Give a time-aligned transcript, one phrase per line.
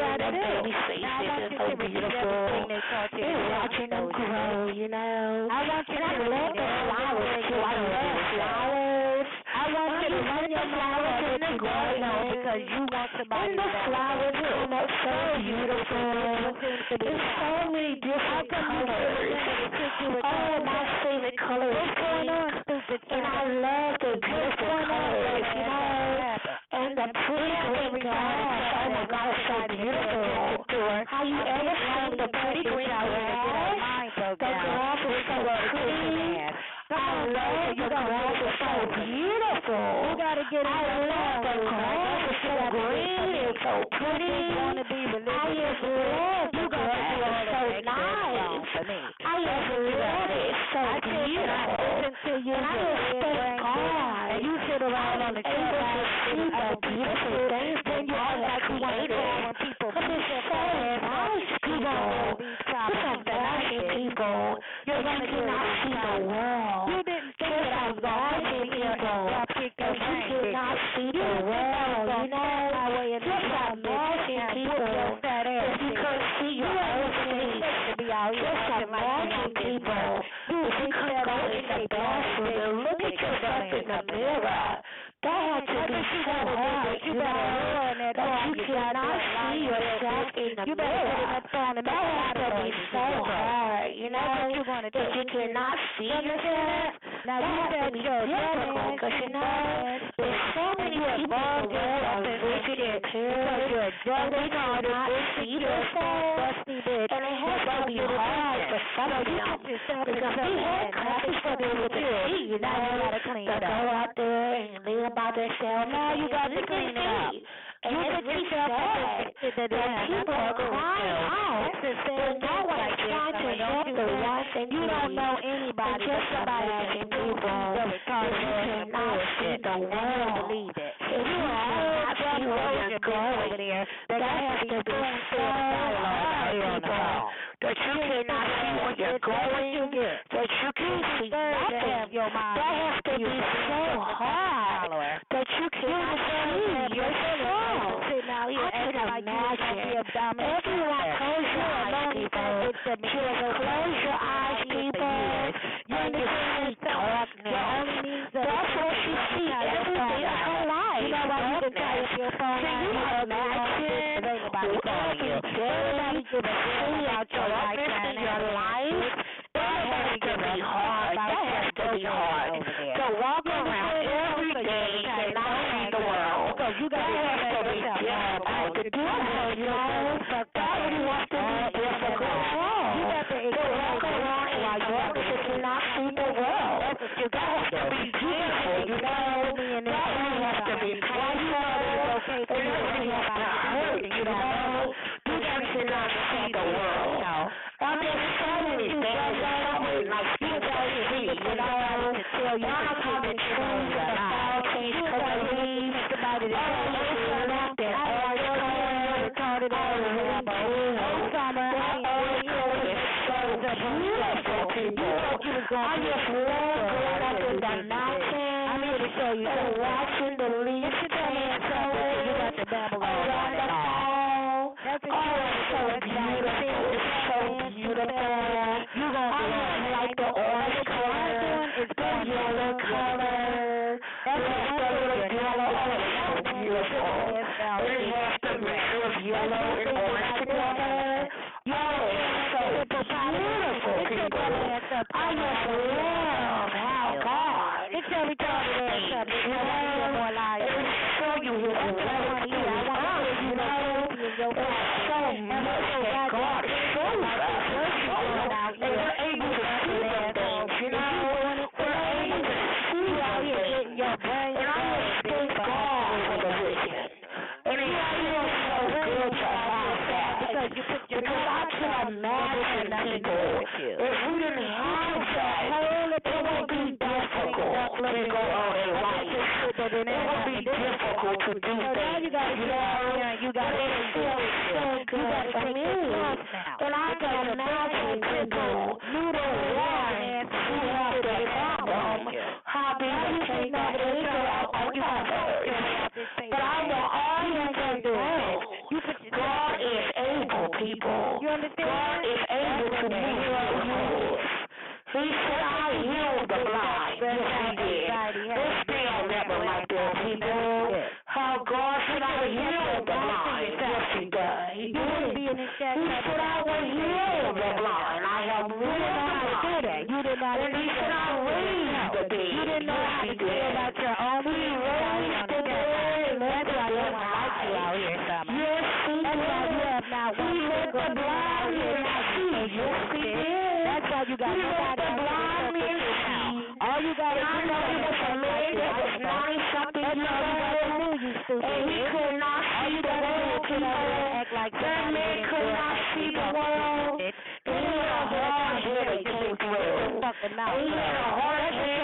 [0.01, 1.45] seeing their baby faces.
[1.45, 2.65] It's so beautiful.
[2.71, 5.47] And watching them grow, you know.
[5.51, 7.61] I want you and I love the flowers too.
[7.61, 9.27] I love flowers.
[9.51, 12.01] I want you to run your flowers in the garden
[12.33, 13.51] because you want somebody.
[13.51, 16.57] And the flowers come up so beautiful.
[17.01, 19.37] There's so many different colors.
[20.23, 22.29] Oh, my favorite color is pink.
[23.11, 26.37] And I love the beautiful colors, you know.
[26.71, 28.71] And the pretty green grass.
[28.81, 31.00] Oh my God, it's so beautiful.
[31.11, 34.15] How you ever seen the pretty green grass?
[34.15, 35.43] The grass is so
[35.75, 36.39] pretty.
[36.87, 40.07] I love the grass is so beautiful.
[40.07, 40.79] You gotta get I
[41.11, 44.31] love the grass is so green and so pretty.
[44.31, 48.71] I just love the grass is so nice.
[49.19, 50.47] I just love it.
[50.47, 51.91] It's so beautiful.
[52.31, 54.39] And I just thank God.
[54.41, 59.51] You sit around on the able to see the beautiful things that you are created.
[59.81, 60.61] Because it's so
[61.01, 62.39] nice, people.
[62.39, 64.57] It's so nice, people.
[64.87, 66.89] You're going to not see the world.
[66.89, 69.29] You didn't think that I was going to people.
[69.61, 73.45] If you did not see the world, you know, just
[73.75, 75.19] imagine people.
[75.21, 77.61] If you could see your own face,
[78.31, 80.09] just imagine people.
[80.49, 84.81] If you could go in the bathroom and look at yourself in the mirror,
[85.23, 90.65] that had to be so hard, you know, that you cannot see yourself in the
[90.75, 91.41] mirror.
[91.45, 96.93] That had to be so hard, you know, that you cannot see yourself.
[97.25, 97.41] That?
[97.41, 102.21] Has to be difficult because, you know, there's so many people in the world are
[102.25, 108.81] rigid and appearance, and they cannot see themselves, and it has to be hard for
[108.97, 113.77] some of them because they have classes for them to see, you know, to go
[113.91, 115.91] out there and live by themselves.
[115.91, 117.33] Now you got to clean it up.
[117.83, 119.73] And it's really sad that
[120.05, 121.73] people are crying out.
[121.81, 126.05] They're not like trying to help the ones and you don't know anybody.
[126.05, 130.45] Just imagine people that cannot see the world.
[130.45, 130.93] Believe it.
[131.09, 133.49] If you cannot see where you're going,
[134.09, 134.93] that has to be
[135.33, 137.33] so hard, people.
[137.61, 138.47] That you cannot
[139.19, 140.00] see
[280.77, 282.23] difficult to do so things.
[282.23, 285.45] You got to know, yeah, you got to feels so good.
[285.51, 285.89] For me.
[286.79, 289.61] But I got can imagine people who don't.
[289.71, 290.17] Want
[290.51, 292.60] to have the problem
[350.65, 350.79] mouth.
[350.79, 352.00] Amen.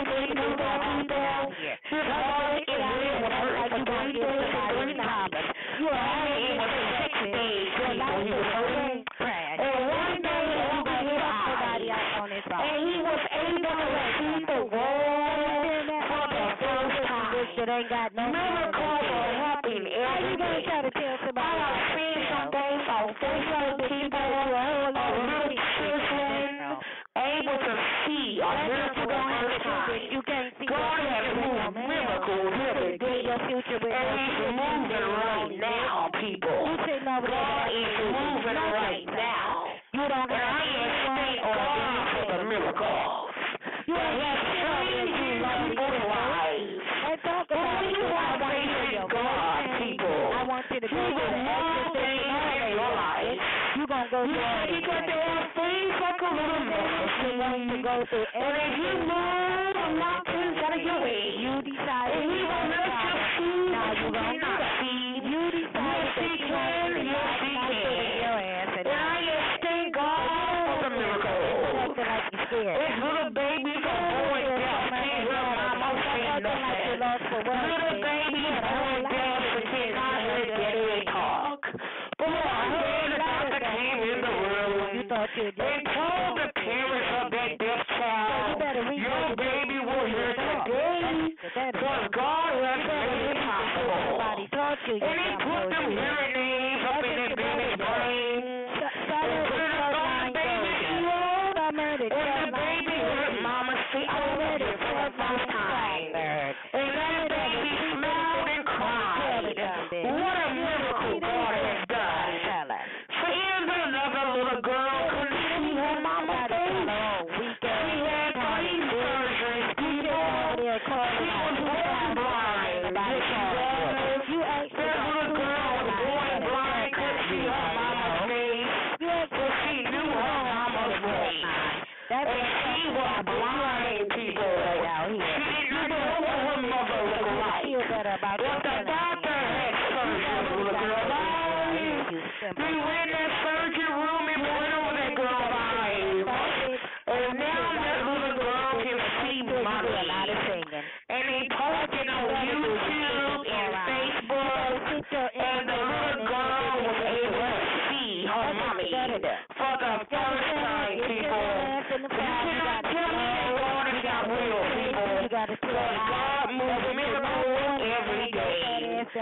[57.98, 59.08] know, and if you.
[59.08, 59.47] Move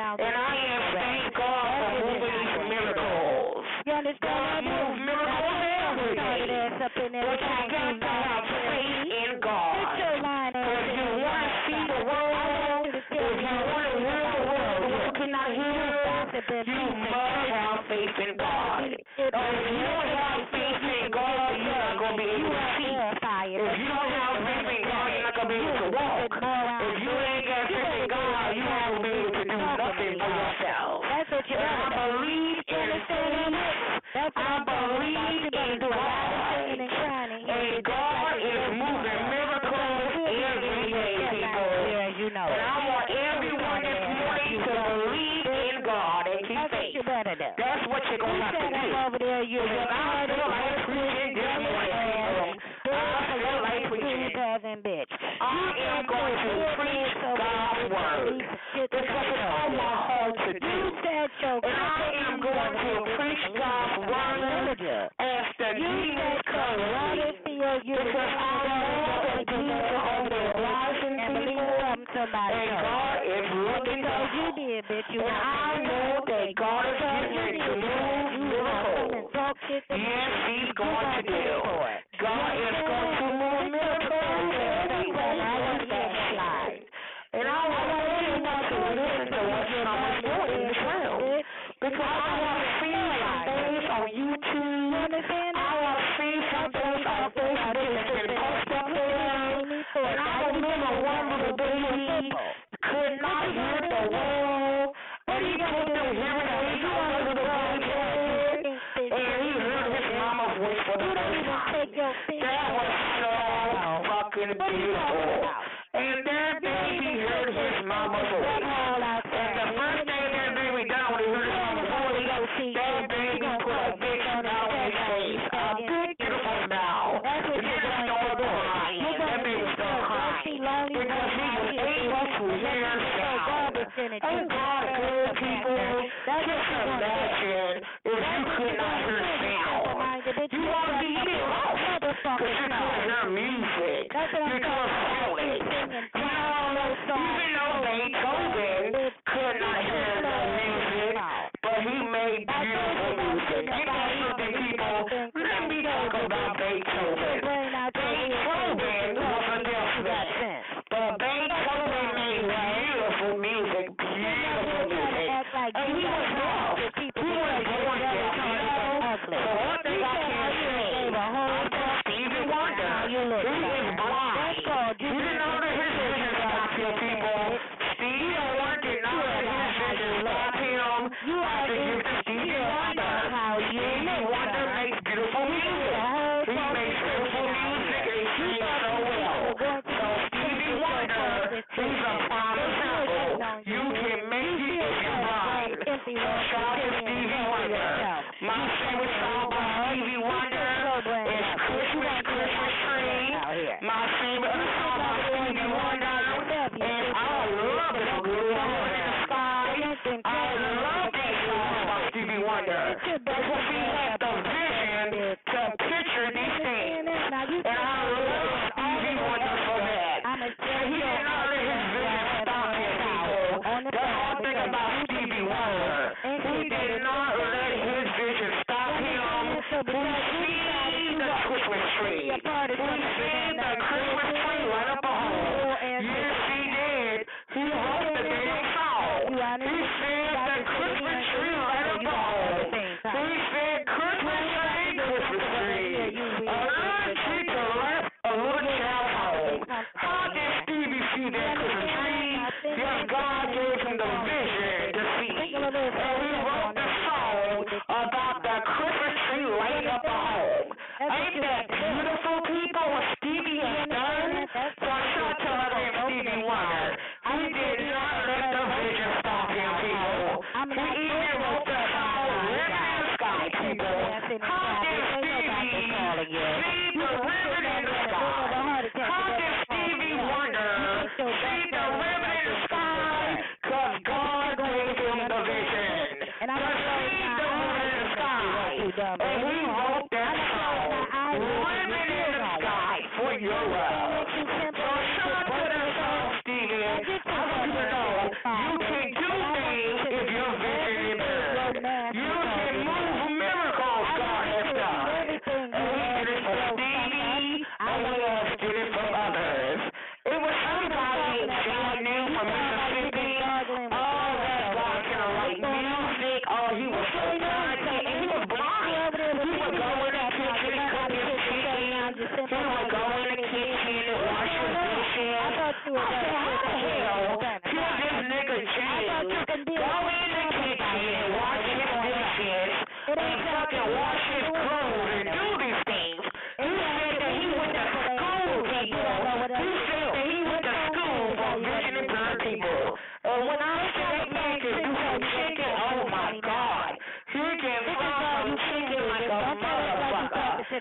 [0.06, 0.16] now.
[0.22, 3.66] And I am thank God for moving these miracles.
[3.86, 4.22] You understand?
[4.22, 5.58] God moves miracles
[5.90, 6.46] every day.
[6.78, 9.74] But you got to have faith in God.
[9.82, 10.54] What's your line?
[10.54, 15.02] If you want to see the world, if you want to rule the world, if
[15.06, 16.06] you cannot heal,
[16.70, 18.86] you must have faith in God.
[18.86, 20.15] If you want
[48.10, 48.52] check on my.
[48.54, 51.38] I'm over there, you're I feel like preaching.
[52.86, 53.00] I
[53.36, 54.32] feel like preaching.
[54.66, 55.12] Bitch.
[55.42, 58.40] I am going to preach God's word
[58.74, 59.12] because it's
[59.46, 60.76] on my heart to do.
[61.46, 65.70] And I am going to preach God's word as the
[66.46, 66.80] come
[67.86, 68.66] because I
[69.48, 74.16] You're on the horizon people and God is looking up.
[74.76, 76.35] And I know that
[134.28, 136.10] Oh God, good people.
[136.26, 137.65] That's just imagine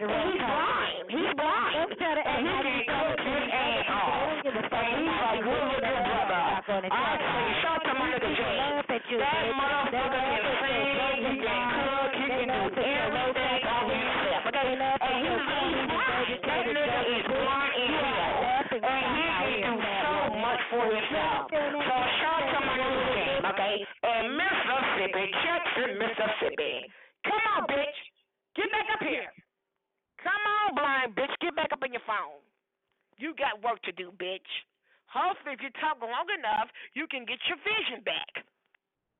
[0.00, 1.06] to the And real he's blind.
[1.10, 1.74] He's blind.
[1.78, 3.34] Let's tell And he how can you cook feel.
[3.34, 4.10] his ass off.
[4.14, 5.44] I don't give a fuck And he's about a you.
[5.44, 6.42] good looking brother.
[6.90, 8.58] I say, shout to my nigga People James.
[8.58, 13.33] laugh at That motherfucker can sing, he can cook, he can do your everything
[33.34, 34.46] Got work to do, bitch.
[35.10, 38.46] Hopefully, if you talk long enough, you can get your vision back.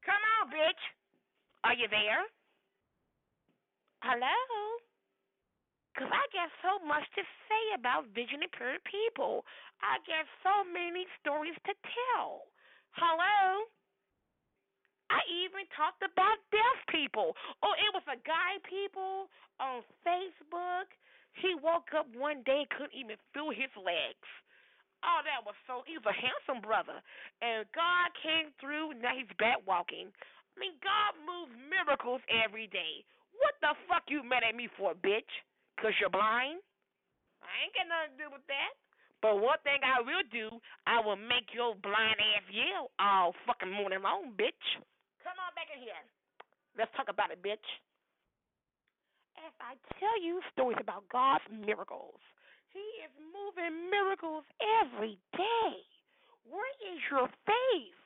[0.06, 0.82] Come on, bitch.
[1.66, 2.22] Are you there?
[4.02, 4.38] Hello?
[5.90, 9.46] Because I got so much to say about vision impaired people.
[9.78, 12.50] I got so many stories to tell.
[12.98, 13.66] Hello?
[15.10, 17.38] I even talked about deaf people.
[17.62, 19.30] Oh, it was a guy, people,
[19.62, 20.90] on Facebook.
[21.38, 24.28] He woke up one day, couldn't even feel his legs.
[25.04, 25.84] Oh, that was so.
[25.84, 26.96] He was a handsome brother,
[27.44, 28.96] and God came through.
[28.96, 30.08] Now he's back walking.
[30.08, 33.04] I mean, God moves miracles every day.
[33.36, 35.28] What the fuck you mad at me for, bitch?
[35.82, 36.62] Cause you're blind?
[37.42, 38.72] I ain't got nothing to do with that.
[39.20, 43.72] But one thing I will do, I will make your blind ass yell all fucking
[43.72, 44.64] morning long, bitch.
[45.24, 45.98] Come on back in here.
[46.76, 47.64] Let's talk about it, bitch.
[49.44, 52.16] As I tell you stories about God's miracles,
[52.72, 54.48] He is moving miracles
[54.80, 55.84] every day.
[56.48, 58.00] Where is your faith?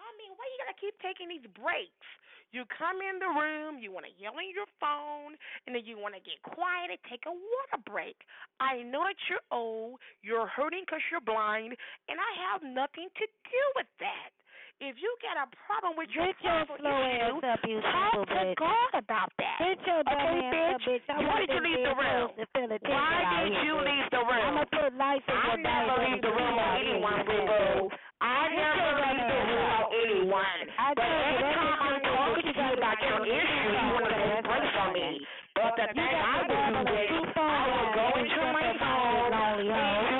[0.00, 2.08] I mean, why you gotta keep taking these breaks?
[2.56, 5.36] You come in the room, you want to yell on your phone,
[5.68, 8.16] and then you want to get quiet and take a water break.
[8.64, 11.76] I know that you're old, you're hurting because you're blind,
[12.08, 14.32] and I have nothing to do with that.
[14.80, 18.16] If you got a problem with your Get your slow issue, ass up, you talk
[18.16, 18.56] to bitch.
[18.56, 19.60] God about that.
[19.60, 20.72] Get your dumb Okay, ass bitch.
[20.72, 21.04] up, bitch.
[21.04, 22.16] I Why did you leave the room?
[22.16, 24.40] girls to feel the Why did you leave the room?
[24.40, 27.92] I'm gonna put life in I never leave the room on anyone, boo boo.
[28.24, 30.60] I never leave the room on anyone.
[30.96, 34.44] But every time I'm talking to You about your your issue, you want to take
[34.48, 35.08] breaks from me.
[35.60, 40.19] But the thing I will do is, I will go into my phone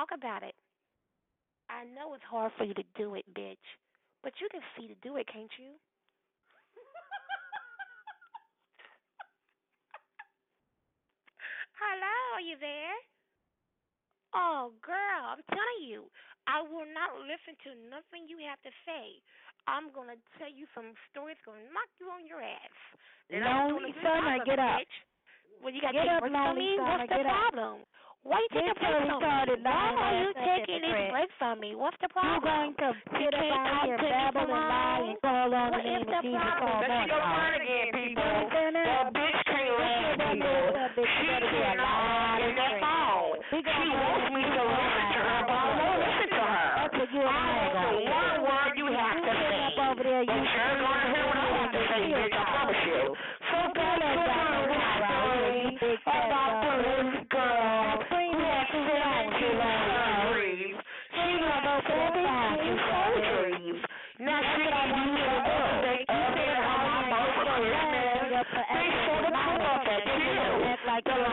[0.00, 0.54] talk about it.
[1.68, 3.60] I know it's hard for you to do it, bitch.
[4.24, 5.76] But you can see to do it, can't you?
[11.80, 12.96] Hello, are you there?
[14.32, 16.08] Oh, girl, I'm telling you,
[16.48, 19.20] I will not listen to nothing you have to say.
[19.68, 22.72] I'm gonna tell you some stories gonna knock you on your ass.
[23.28, 24.80] Lonely doing a good summer, job of get up.
[24.80, 24.96] bitch.
[25.60, 27.52] Well, you got Get take up, lonely summer, What's the get up.
[28.22, 28.30] Problem?
[28.30, 29.16] Why you taking Get breaks from me?
[29.20, 31.74] retarded Why are you ass up at taking the these breaks from me?
[31.74, 32.44] What's the problem?
[32.44, 35.54] You're going to sit up can't out talk here, me babble and lie, and call
[35.54, 36.68] on the What name of Jesus problem?
[36.68, 37.32] all There she morning go long.
[37.32, 38.22] crying again, people.
[38.24, 38.84] That?
[38.84, 40.36] That bitch can't laugh, people.
[40.36, 41.12] dumb ass up, bitch.
[41.16, 41.50] She better
[71.06, 71.29] I got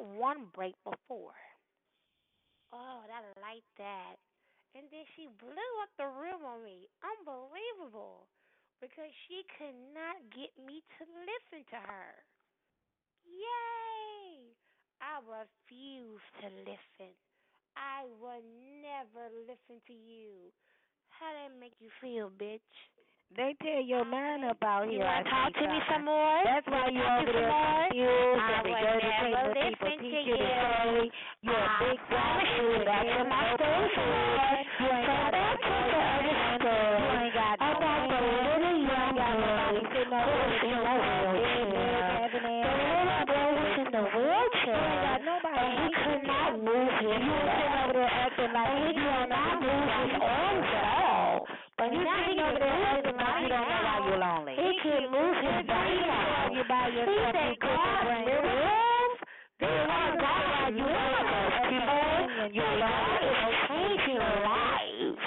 [0.00, 1.36] one break before.
[2.72, 4.16] Oh, I like that.
[4.74, 6.86] And then she blew up the room on me.
[7.02, 8.30] Unbelievable.
[8.80, 12.10] Because she could not get me to listen to her.
[13.26, 14.54] Yay!
[15.02, 17.12] I refuse to listen.
[17.76, 18.44] I will
[18.80, 20.52] never listen to you.
[21.08, 22.72] How that make you feel, bitch?
[23.36, 24.98] They tear your mind up out here.
[24.98, 26.42] You want to talk to me some more?
[26.42, 31.14] That's why you over there confused and regurgitating what people teach you to say.
[31.46, 32.42] You're a ah, big guy.
[32.58, 34.66] You're back in my story for us.
[34.82, 36.98] You ain't got back to the other story.
[36.98, 40.90] You ain't got no about the little young girl who's in a wheelchair.
[42.34, 45.22] The little girl was in the wheelchair.
[45.22, 47.94] And he could not move his head.
[47.94, 50.19] And he could not move his
[56.80, 57.34] allow yourself
[58.24, 59.18] miracles.
[59.60, 62.48] They are God miracles, people.
[62.52, 63.36] Your God is
[63.68, 65.20] changing lives.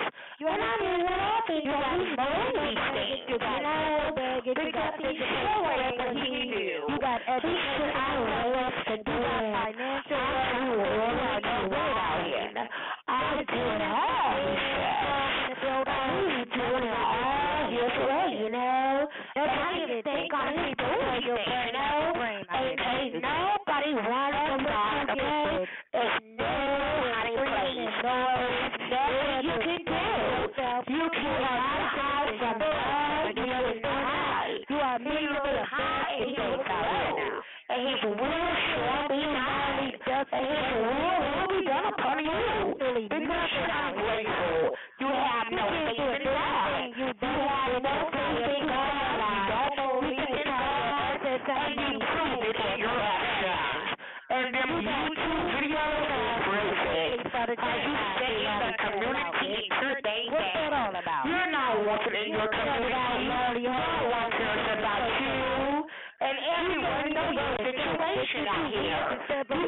[0.43, 3.29] And I'm laughing that he's doing these things.
[3.29, 6.73] You know, because he's showing what he can do.
[6.93, 10.02] He should allow us to do it.
[57.63, 61.23] Are you saying the community today What's that all about?
[61.23, 63.63] You're not walking in your community.
[63.63, 65.87] God wants us about you
[66.23, 69.62] and everyone knows the situation out here.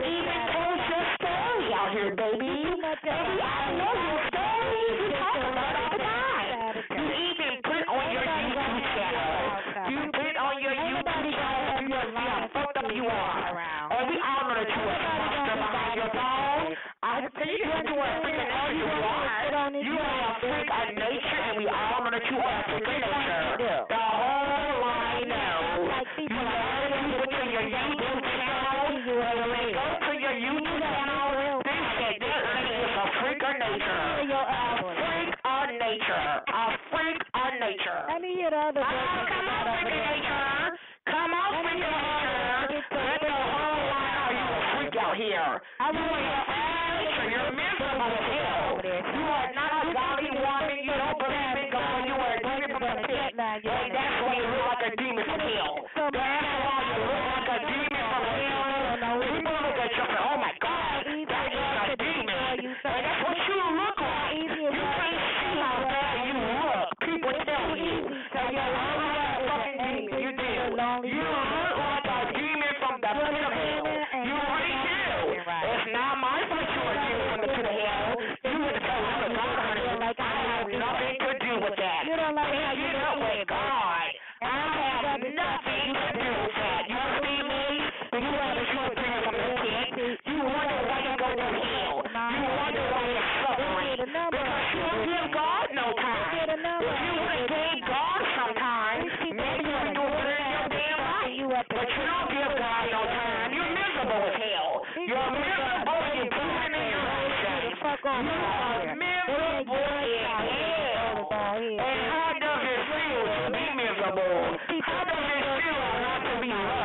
[114.10, 114.58] available.
[114.86, 116.85] How does it feel not to be loved?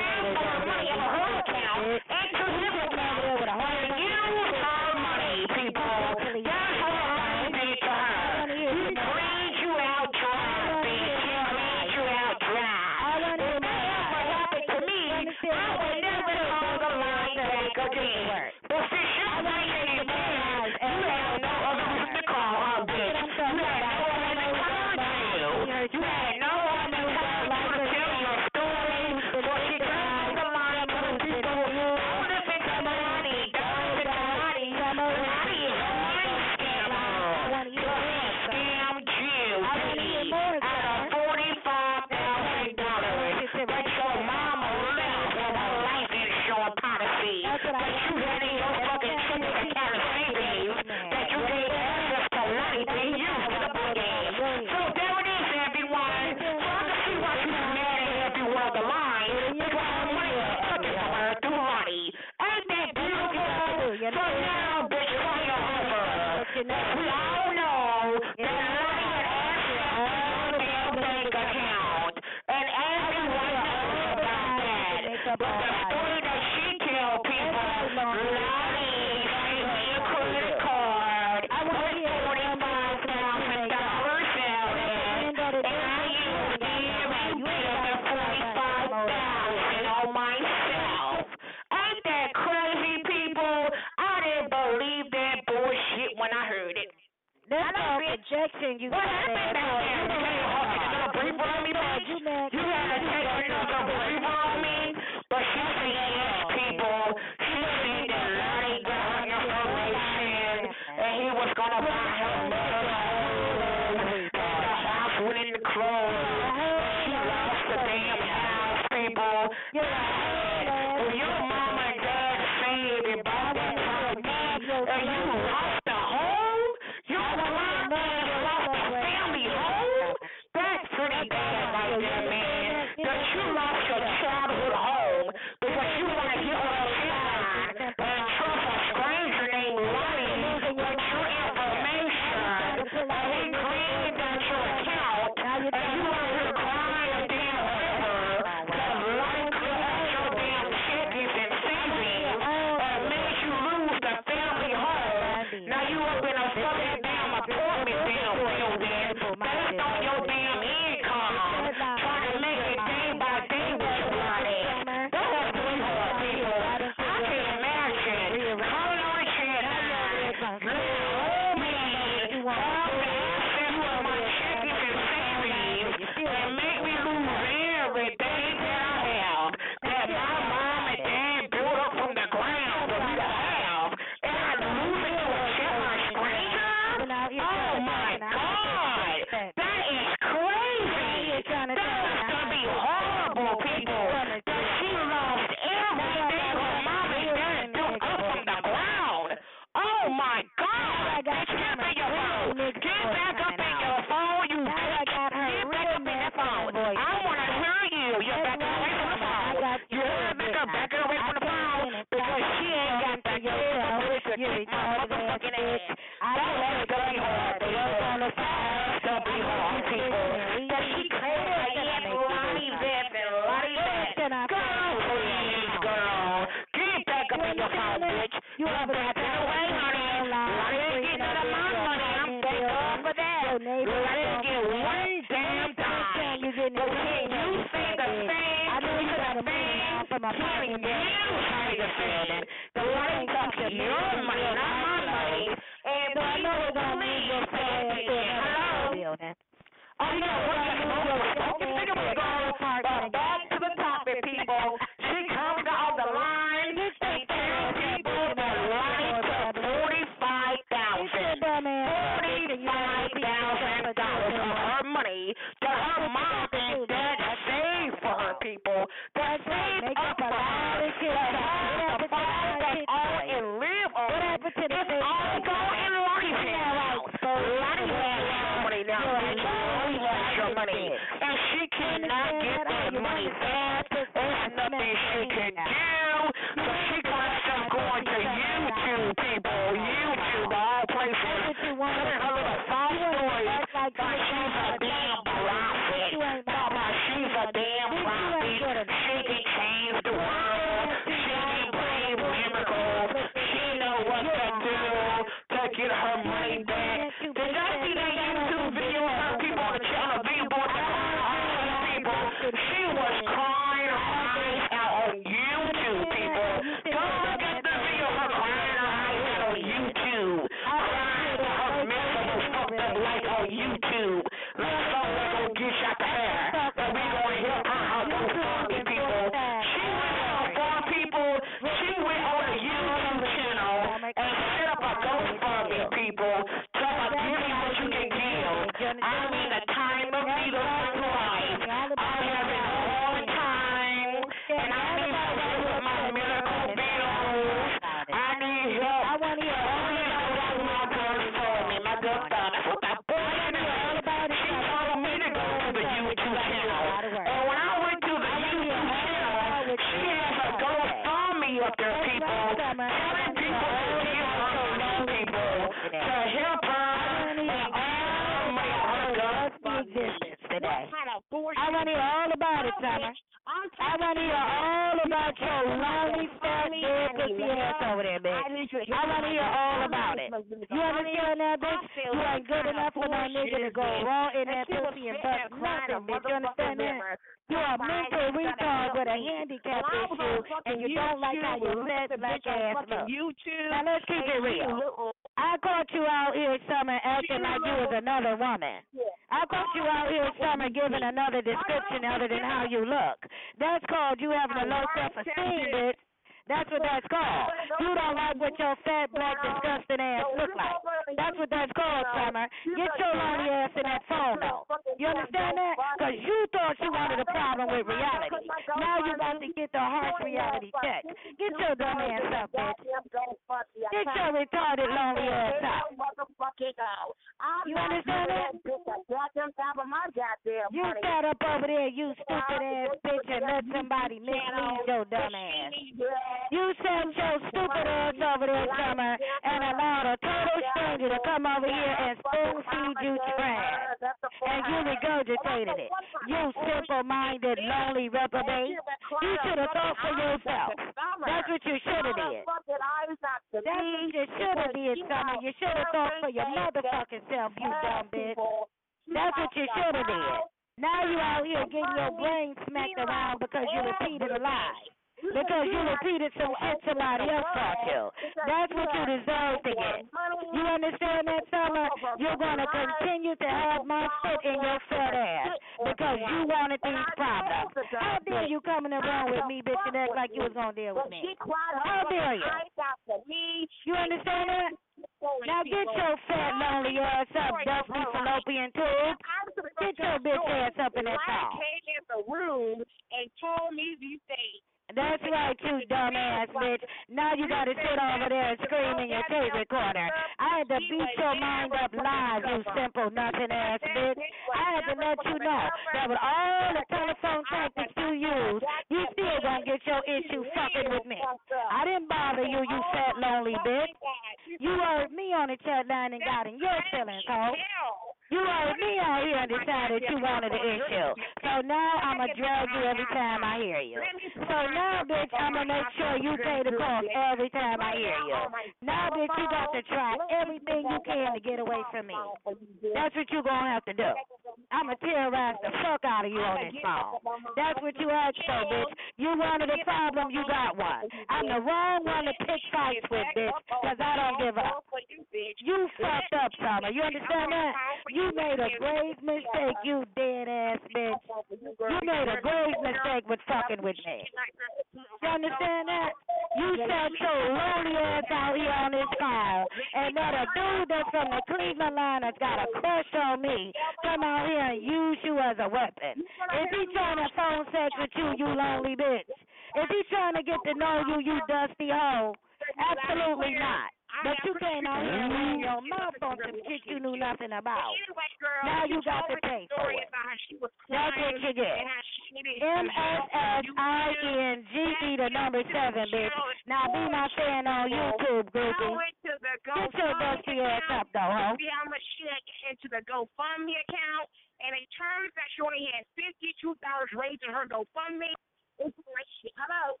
[585.28, 586.32] to number seven, bitch.
[586.64, 588.72] Now be my fan on YouTube, baby.
[588.72, 591.52] Get your dusty ass up, though, huh?
[591.52, 594.26] I'm a shit into the GoFundMe account,
[594.64, 596.76] and it turns out she only had $52
[597.12, 598.32] raised in her GoFundMe.
[598.80, 600.00] Hello?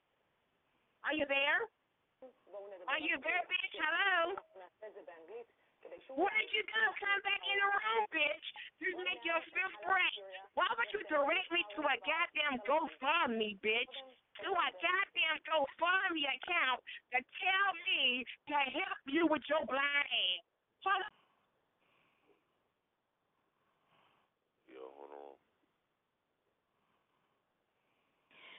[1.04, 1.60] Are you there?
[2.88, 3.74] Are you there, bitch?
[3.76, 4.34] Hello?
[6.12, 6.82] What did you do?
[6.98, 8.46] Come back in the room, bitch.
[8.80, 10.14] You make your fifth break.
[10.54, 13.94] Why would you direct me to a goddamn GoFundMe, bitch?
[14.44, 16.80] To a goddamn GoFundMe account
[17.14, 20.42] to tell me to help you with your blind ass.
[20.84, 21.14] Hold up.
[24.68, 25.36] Yo, hold on.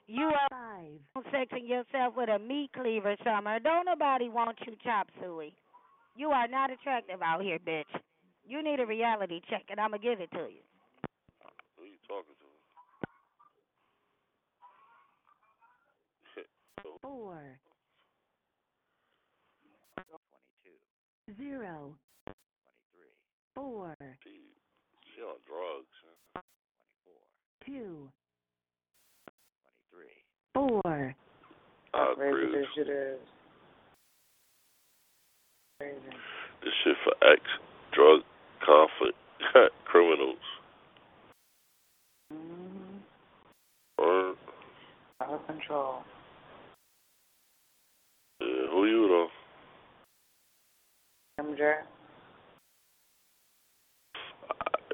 [0.10, 1.00] You are five.
[1.32, 3.60] Sexing yourself with a meat cleaver, Summer.
[3.60, 5.54] Don't nobody want you chop suey.
[6.20, 7.86] You are not attractive out here, bitch.
[8.46, 10.60] You need a reality check, and I'm gonna give it to you.
[11.78, 12.36] Who are you talking
[16.36, 16.90] to?
[17.02, 17.40] Four.
[21.38, 21.96] Zero.
[23.56, 23.96] Four.
[24.22, 25.88] She, on drugs.
[26.34, 27.22] Twenty-four.
[27.66, 28.10] Two.
[29.94, 30.20] Twenty-three.
[30.54, 31.16] Four.
[31.94, 33.39] How crazy this shit is.
[35.80, 37.40] This shit for ex
[37.94, 38.20] drug
[38.66, 39.18] conflict
[39.86, 40.36] criminals.
[42.34, 42.98] Mm-hmm.
[43.98, 44.36] Or
[45.22, 46.00] out of control.
[48.42, 49.28] Yeah, who you though?
[51.40, 51.76] I'm MJ.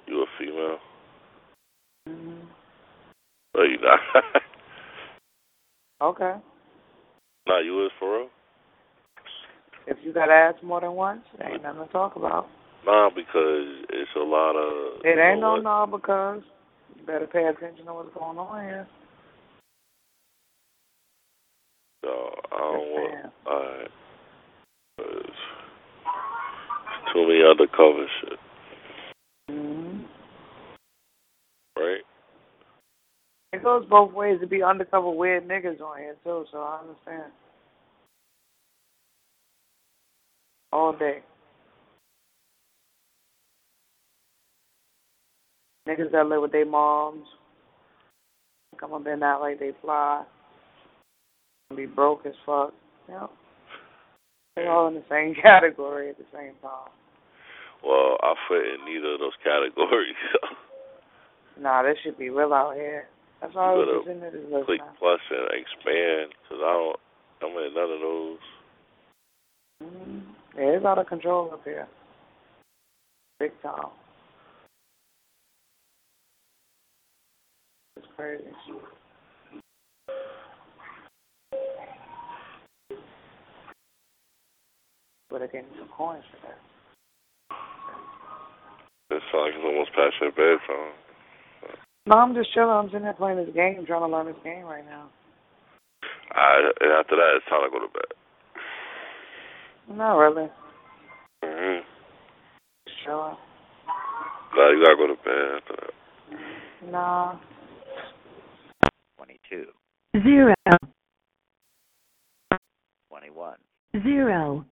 [0.06, 0.78] You a female?
[2.08, 2.46] Mm-hmm.
[3.56, 4.00] No, you not.
[6.04, 6.34] okay.
[7.48, 8.30] Nah, you is for real?
[9.88, 12.48] If you got to ask more than once, there ain't nothing to talk about.
[12.86, 15.02] Nah, because it's a lot of.
[15.04, 16.42] It ain't no nah because
[16.96, 18.88] you better pay attention to what's going on here.
[22.04, 22.10] So
[22.52, 23.34] I don't want.
[23.48, 23.92] Alright.
[27.14, 28.40] Too many undercover shit.
[29.50, 30.02] Mm-hmm.
[31.78, 32.02] Right.
[33.54, 37.32] It goes both ways to be undercover weird niggas on here too, so I understand.
[40.76, 41.20] All day.
[45.88, 47.26] Niggas that live with their moms.
[48.78, 50.26] Come up in that like they fly.
[51.74, 52.74] Be broke as fuck.
[53.08, 53.30] Yep.
[54.58, 56.92] They're all in the same category at the same time.
[57.82, 60.16] Well, I fit in neither of those categories.
[61.58, 63.06] Nah, this should be real out here.
[63.42, 65.00] That's why I was in there just click listening.
[65.00, 67.00] plus and expand because I don't.
[67.44, 68.40] I'm in none of those.
[69.84, 70.22] Mm,
[70.58, 71.88] yeah, it's out of control up here.
[73.40, 73.90] Big time.
[77.98, 78.44] It's crazy.
[85.30, 86.60] But I getting some coins for that.
[89.12, 90.94] It's like it's almost past your bedtime.
[92.08, 92.70] No, I'm just chilling.
[92.70, 95.10] I'm sitting there playing this game, trying to learn this game right now.
[96.32, 98.25] I, and after that, it's time to go to bed.
[99.90, 100.50] Not really.
[101.44, 101.80] hmm
[102.88, 103.36] Just chilling.
[104.56, 106.92] You gotta go to bed after that.
[106.92, 107.36] Nah.
[109.18, 109.66] 22,
[110.24, 110.54] zero,
[113.10, 113.56] 21,
[114.04, 114.66] zero,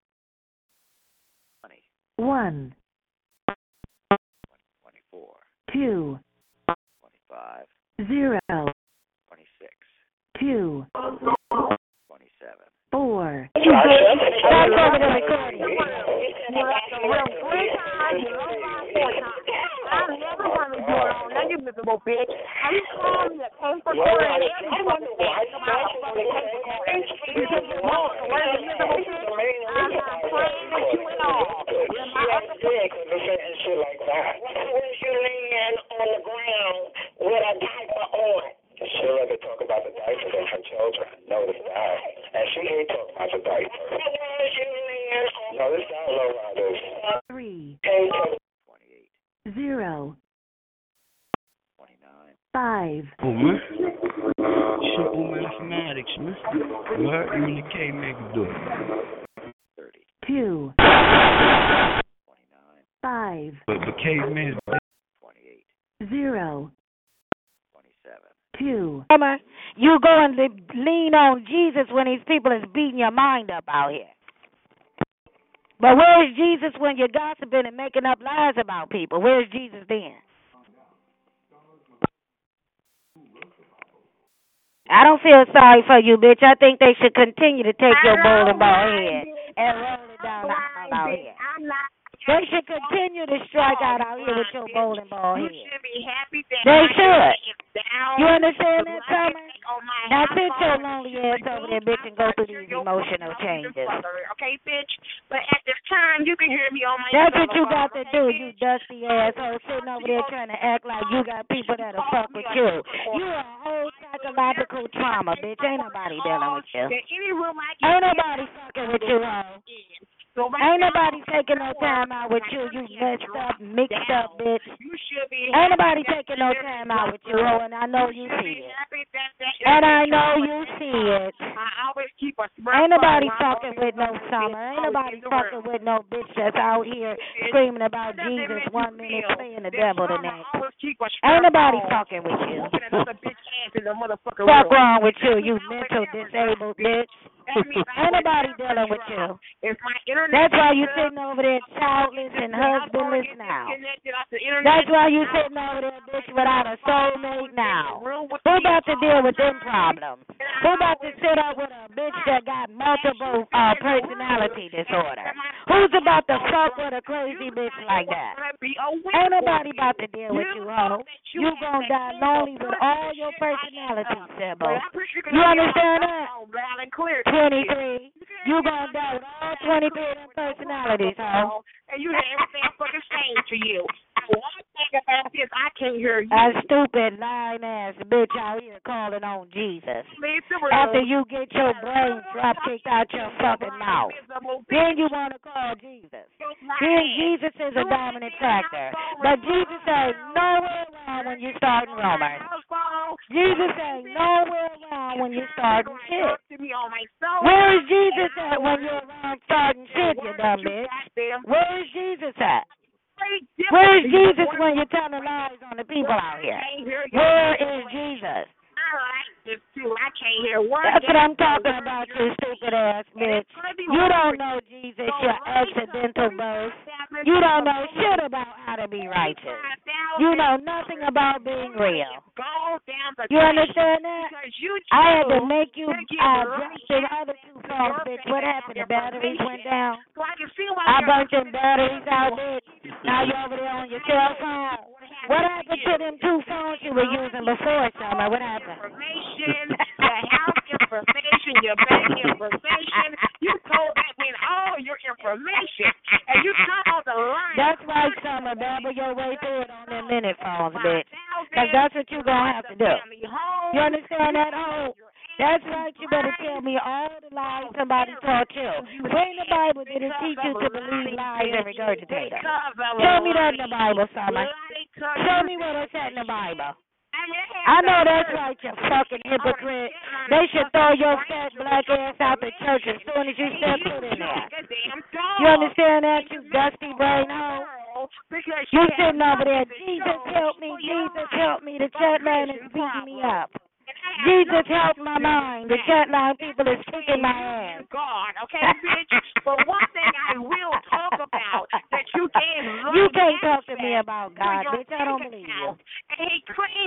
[1.60, 1.82] 20,
[2.16, 2.74] one,
[4.82, 5.36] 24,
[5.72, 6.18] two,
[7.00, 7.66] 25,
[8.08, 8.40] zero,
[9.28, 9.70] 26,
[10.40, 10.86] two,
[12.44, 12.60] 27,
[12.92, 15.64] four, Stop over the recording.
[15.64, 15.72] I
[20.20, 21.32] never want to do it on.
[21.32, 22.28] Now you miserable bitch.
[22.60, 24.28] How you call me a paper quarter?
[24.76, 27.00] You want to think about a fucking paper quarter.
[27.32, 29.64] Because you want to wear the miserable bitch.
[29.64, 31.64] I'm not playing with you at all.
[31.64, 32.92] You're my other dick.
[32.92, 34.44] shit like that.
[34.44, 36.92] Why you laying on the ground
[37.24, 38.63] with a diaper on?
[38.84, 41.08] She'd rather talk about the diaper than her children.
[41.28, 41.96] Notice that.
[42.34, 43.72] And she ain't talking about the diaper.
[44.54, 44.68] You
[45.34, 46.80] on Notice that, low riders.
[47.30, 50.16] three, 28, zero,
[51.76, 53.04] 29, five.
[54.96, 56.36] Simple mathematics, man.
[57.04, 57.24] What?
[57.36, 58.50] Even the K make it do it.
[59.76, 62.02] 30, two, 29,
[63.02, 64.58] five, But the caveman
[65.20, 66.70] 28, zero,
[68.58, 69.04] 27, two,
[69.76, 73.64] you go and le- lean on Jesus when these people is beating your mind up
[73.68, 74.10] out here.
[75.80, 79.20] But where's Jesus when you're gossiping and making up lies about people?
[79.20, 80.14] Where's Jesus then?
[84.88, 86.42] I don't feel sorry for you, bitch.
[86.42, 89.24] I think they should continue to take your bowling ball head
[89.56, 91.34] and roll it down the aisle out here.
[92.26, 95.80] They should continue to strike out out here with your bowling ball you head.
[95.82, 97.63] be happy that They should.
[97.94, 98.18] Down.
[98.18, 99.46] You understand that, Summer?
[100.10, 103.72] Now sit your lonely ass over there, bitch, and go through these emotional changes.
[104.34, 104.92] Okay, bitch?
[105.30, 108.04] But at this time, you can hear me on my That's what you got to
[108.12, 112.04] do, you dusty asshole, sitting over there trying to act like you got people that'll
[112.10, 112.82] fuck with you.
[113.16, 115.62] You a whole psychological trauma, bitch.
[115.64, 116.86] Ain't nobody dealing with you.
[116.90, 119.62] Any room I Ain't nobody fucking with you, hoe.
[120.34, 124.10] So right Ain't now, nobody taking no time out with you, you messed up, mixed
[124.10, 124.66] up bitch.
[124.82, 128.26] You should be Ain't nobody taking no time out with you, and I know you
[128.26, 128.74] should see it.
[129.14, 131.34] that that And I know you see it.
[131.38, 134.58] I always keep a smile Ain't nobody fucking with no summer.
[134.58, 137.14] Ain't nobody fucking with no bitch that's out here
[137.46, 140.50] screaming about How does it Jesus one minute, playing the devil the next.
[140.50, 142.58] always keep a Ain't nobody fucking with you.
[142.58, 147.14] whooping another bitch ass in the motherfucking Fuck wrong with you, you mental disabled bitch.
[147.44, 149.24] That means I Ain't would nobody never dealing with you.
[149.62, 153.68] If my internet That's why you is sitting over there childless and husbandless now.
[154.64, 158.00] That's why you sitting over there, bitch, without a soulmate now.
[158.00, 160.24] Who about to deal with them problems?
[160.28, 165.28] Who about to sit up with a bitch that got multiple uh, personality disorder?
[165.68, 168.34] Who's about to fuck with a crazy bitch like that?
[168.64, 171.04] Ain't nobody about to deal with you, hoe.
[171.34, 174.78] You gonna die lonely with all your personalities, Sybil.
[175.32, 176.26] You understand that?
[177.34, 177.98] Loud and clear.
[177.98, 178.12] 23.
[178.46, 181.64] You gonna die with all 23 of them personalities, hoe.
[181.90, 183.86] And you have everything fucking same to you.
[184.24, 186.32] One thing about this, I can't hear you.
[186.32, 190.06] A stupid lying ass bitch out here calling on Jesus.
[190.16, 190.72] Leave the room.
[190.72, 194.12] After you get your brain drop kicked out your fucking mouth.
[194.70, 196.24] Then you want to call Jesus.
[196.40, 198.92] Then Jesus is a dominant factor.
[199.20, 202.40] But Jesus ain't nowhere around when you start rumors.
[203.28, 206.56] Jesus ain't nowhere around when you're starting shit.
[206.56, 207.44] To me on my soul.
[207.44, 210.88] Where is Jesus at when you're around starting shit, you dumb bitch?
[211.44, 212.64] Where is Jesus at?
[213.70, 216.60] Where is Jesus when you're telling lies on the people out here?
[217.12, 218.48] Where is Jesus?
[218.84, 219.90] I like this too.
[219.96, 220.84] I can't hear one.
[220.84, 223.48] That's what I'm talking about, you stupid ass bitch.
[223.80, 226.72] You don't know Jesus, you accidental birth.
[227.24, 229.58] You don't know shit about how to be righteous.
[230.20, 232.22] You know nothing about being real.
[233.30, 234.28] You understand that?
[234.92, 238.24] I had to make you uh, drop the other two phones, bitch.
[238.30, 238.78] What happened?
[238.80, 239.96] The batteries went down.
[240.86, 242.66] I burnt them batteries out, bitch.
[243.04, 244.94] Now you over there on your cell phone.
[245.28, 248.28] What happened to them two phones you were using before, Summer?
[248.28, 248.73] What happened?
[248.74, 249.70] Information,
[250.02, 253.08] your house information, your bank information.
[253.38, 255.90] You told that man all your information,
[256.26, 257.54] and you called the line.
[257.54, 258.54] That's right, Summer.
[258.58, 261.06] Babble your way through it on them minute phones, bitch.
[261.50, 262.92] Because that's what you're going to have to do.
[263.22, 264.90] You understand that, hoe?
[264.90, 265.94] Oh, that's right.
[265.98, 268.70] You better tell me all the lies oh, somebody taught you.
[269.02, 272.42] Where in the Bible did it teach you to believe lies and regurgitate them?
[272.42, 274.46] Show me that in the Bible, Summer.
[274.98, 276.78] Show me where that's at in the Bible.
[277.66, 279.92] I know that's right, you fucking hypocrite.
[280.28, 283.78] They should throw your fat black ass out the church as soon as you step
[283.84, 284.48] foot in there.
[285.40, 288.08] You understand that, you dusty brain hoe?
[288.30, 293.04] You sitting over there, Jesus help me, Jesus help me, the chat line is beating
[293.06, 293.50] me up.
[294.24, 297.84] Jesus help my mind, the chat line people is kicking my ass.
[297.92, 299.12] God, okay, bitch.
[299.44, 302.66] but one thing I will talk about that you can't.
[302.94, 304.92] You can't talk to me about God, bitch.
[304.92, 305.76] I don't believe you.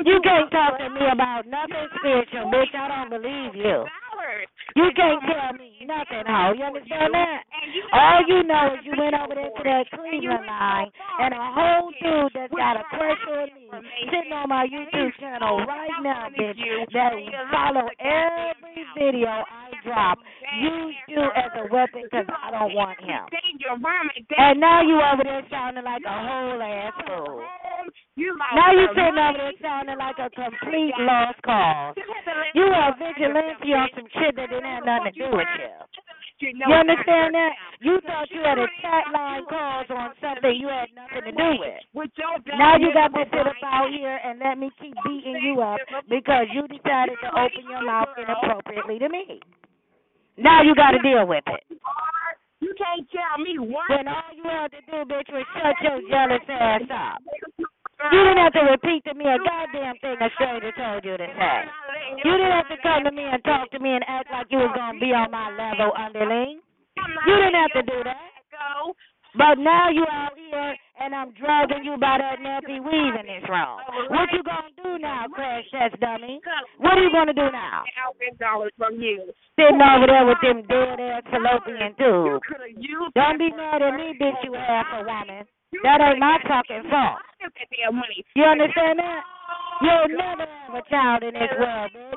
[0.05, 2.73] You can't talk to me about nothing spiritual, bitch.
[2.73, 3.85] I don't believe you.
[4.75, 6.53] You can't tell me nothing, hoe.
[6.57, 7.43] You understand that?
[7.93, 10.89] All you know is you went over there to that Cleveland line,
[11.19, 13.69] and a whole dude that's got a crush on me
[14.11, 16.57] sitting on my YouTube channel right now, bitch,
[16.93, 17.13] that
[17.51, 20.19] follow every video I drop,
[20.61, 23.25] use you as a weapon because I don't want him.
[24.37, 27.43] And now you over there sounding like a whole ass fool.
[28.17, 31.95] Now you sitting over there sounding like a complete lost cause.
[32.53, 35.73] You are a vigilante on some shit that didn't have nothing to do with you.
[36.39, 37.51] You understand that?
[37.81, 41.49] You thought you had a chat line calls on something you had nothing to do
[41.57, 41.81] with.
[42.57, 45.79] Now you got to sit up out here and let me keep beating you up
[46.09, 49.41] because you decided to open your mouth inappropriately to me.
[50.37, 51.63] Now you got to deal with it.
[52.59, 53.89] You can't tell me what.
[53.89, 57.21] When all you had to do, bitch, was shut your jealous ass up.
[57.97, 61.27] You didn't have to repeat to me a goddamn thing a stranger told you to
[61.33, 61.57] say.
[62.21, 64.61] You didn't have to come to me and talk to me and act like you
[64.61, 66.61] was gonna be on my level, underling.
[67.25, 68.21] You didn't have to do that.
[69.37, 73.45] But now you out here and I'm dragging you by that nappy weave in this
[73.49, 73.77] room.
[74.09, 76.41] What you gonna do now, crash test dummy?
[76.77, 77.83] What are you gonna do now?
[78.39, 79.33] dollars from you.
[79.57, 82.45] Sitting over there with them dead ass fallopian tubes.
[83.13, 85.45] Don't be mad at me, bitch, you half a woman.
[85.83, 87.19] That ain't my fucking fault.
[88.35, 89.21] You understand that?
[89.81, 92.13] You'll never have a child in this world, bitch.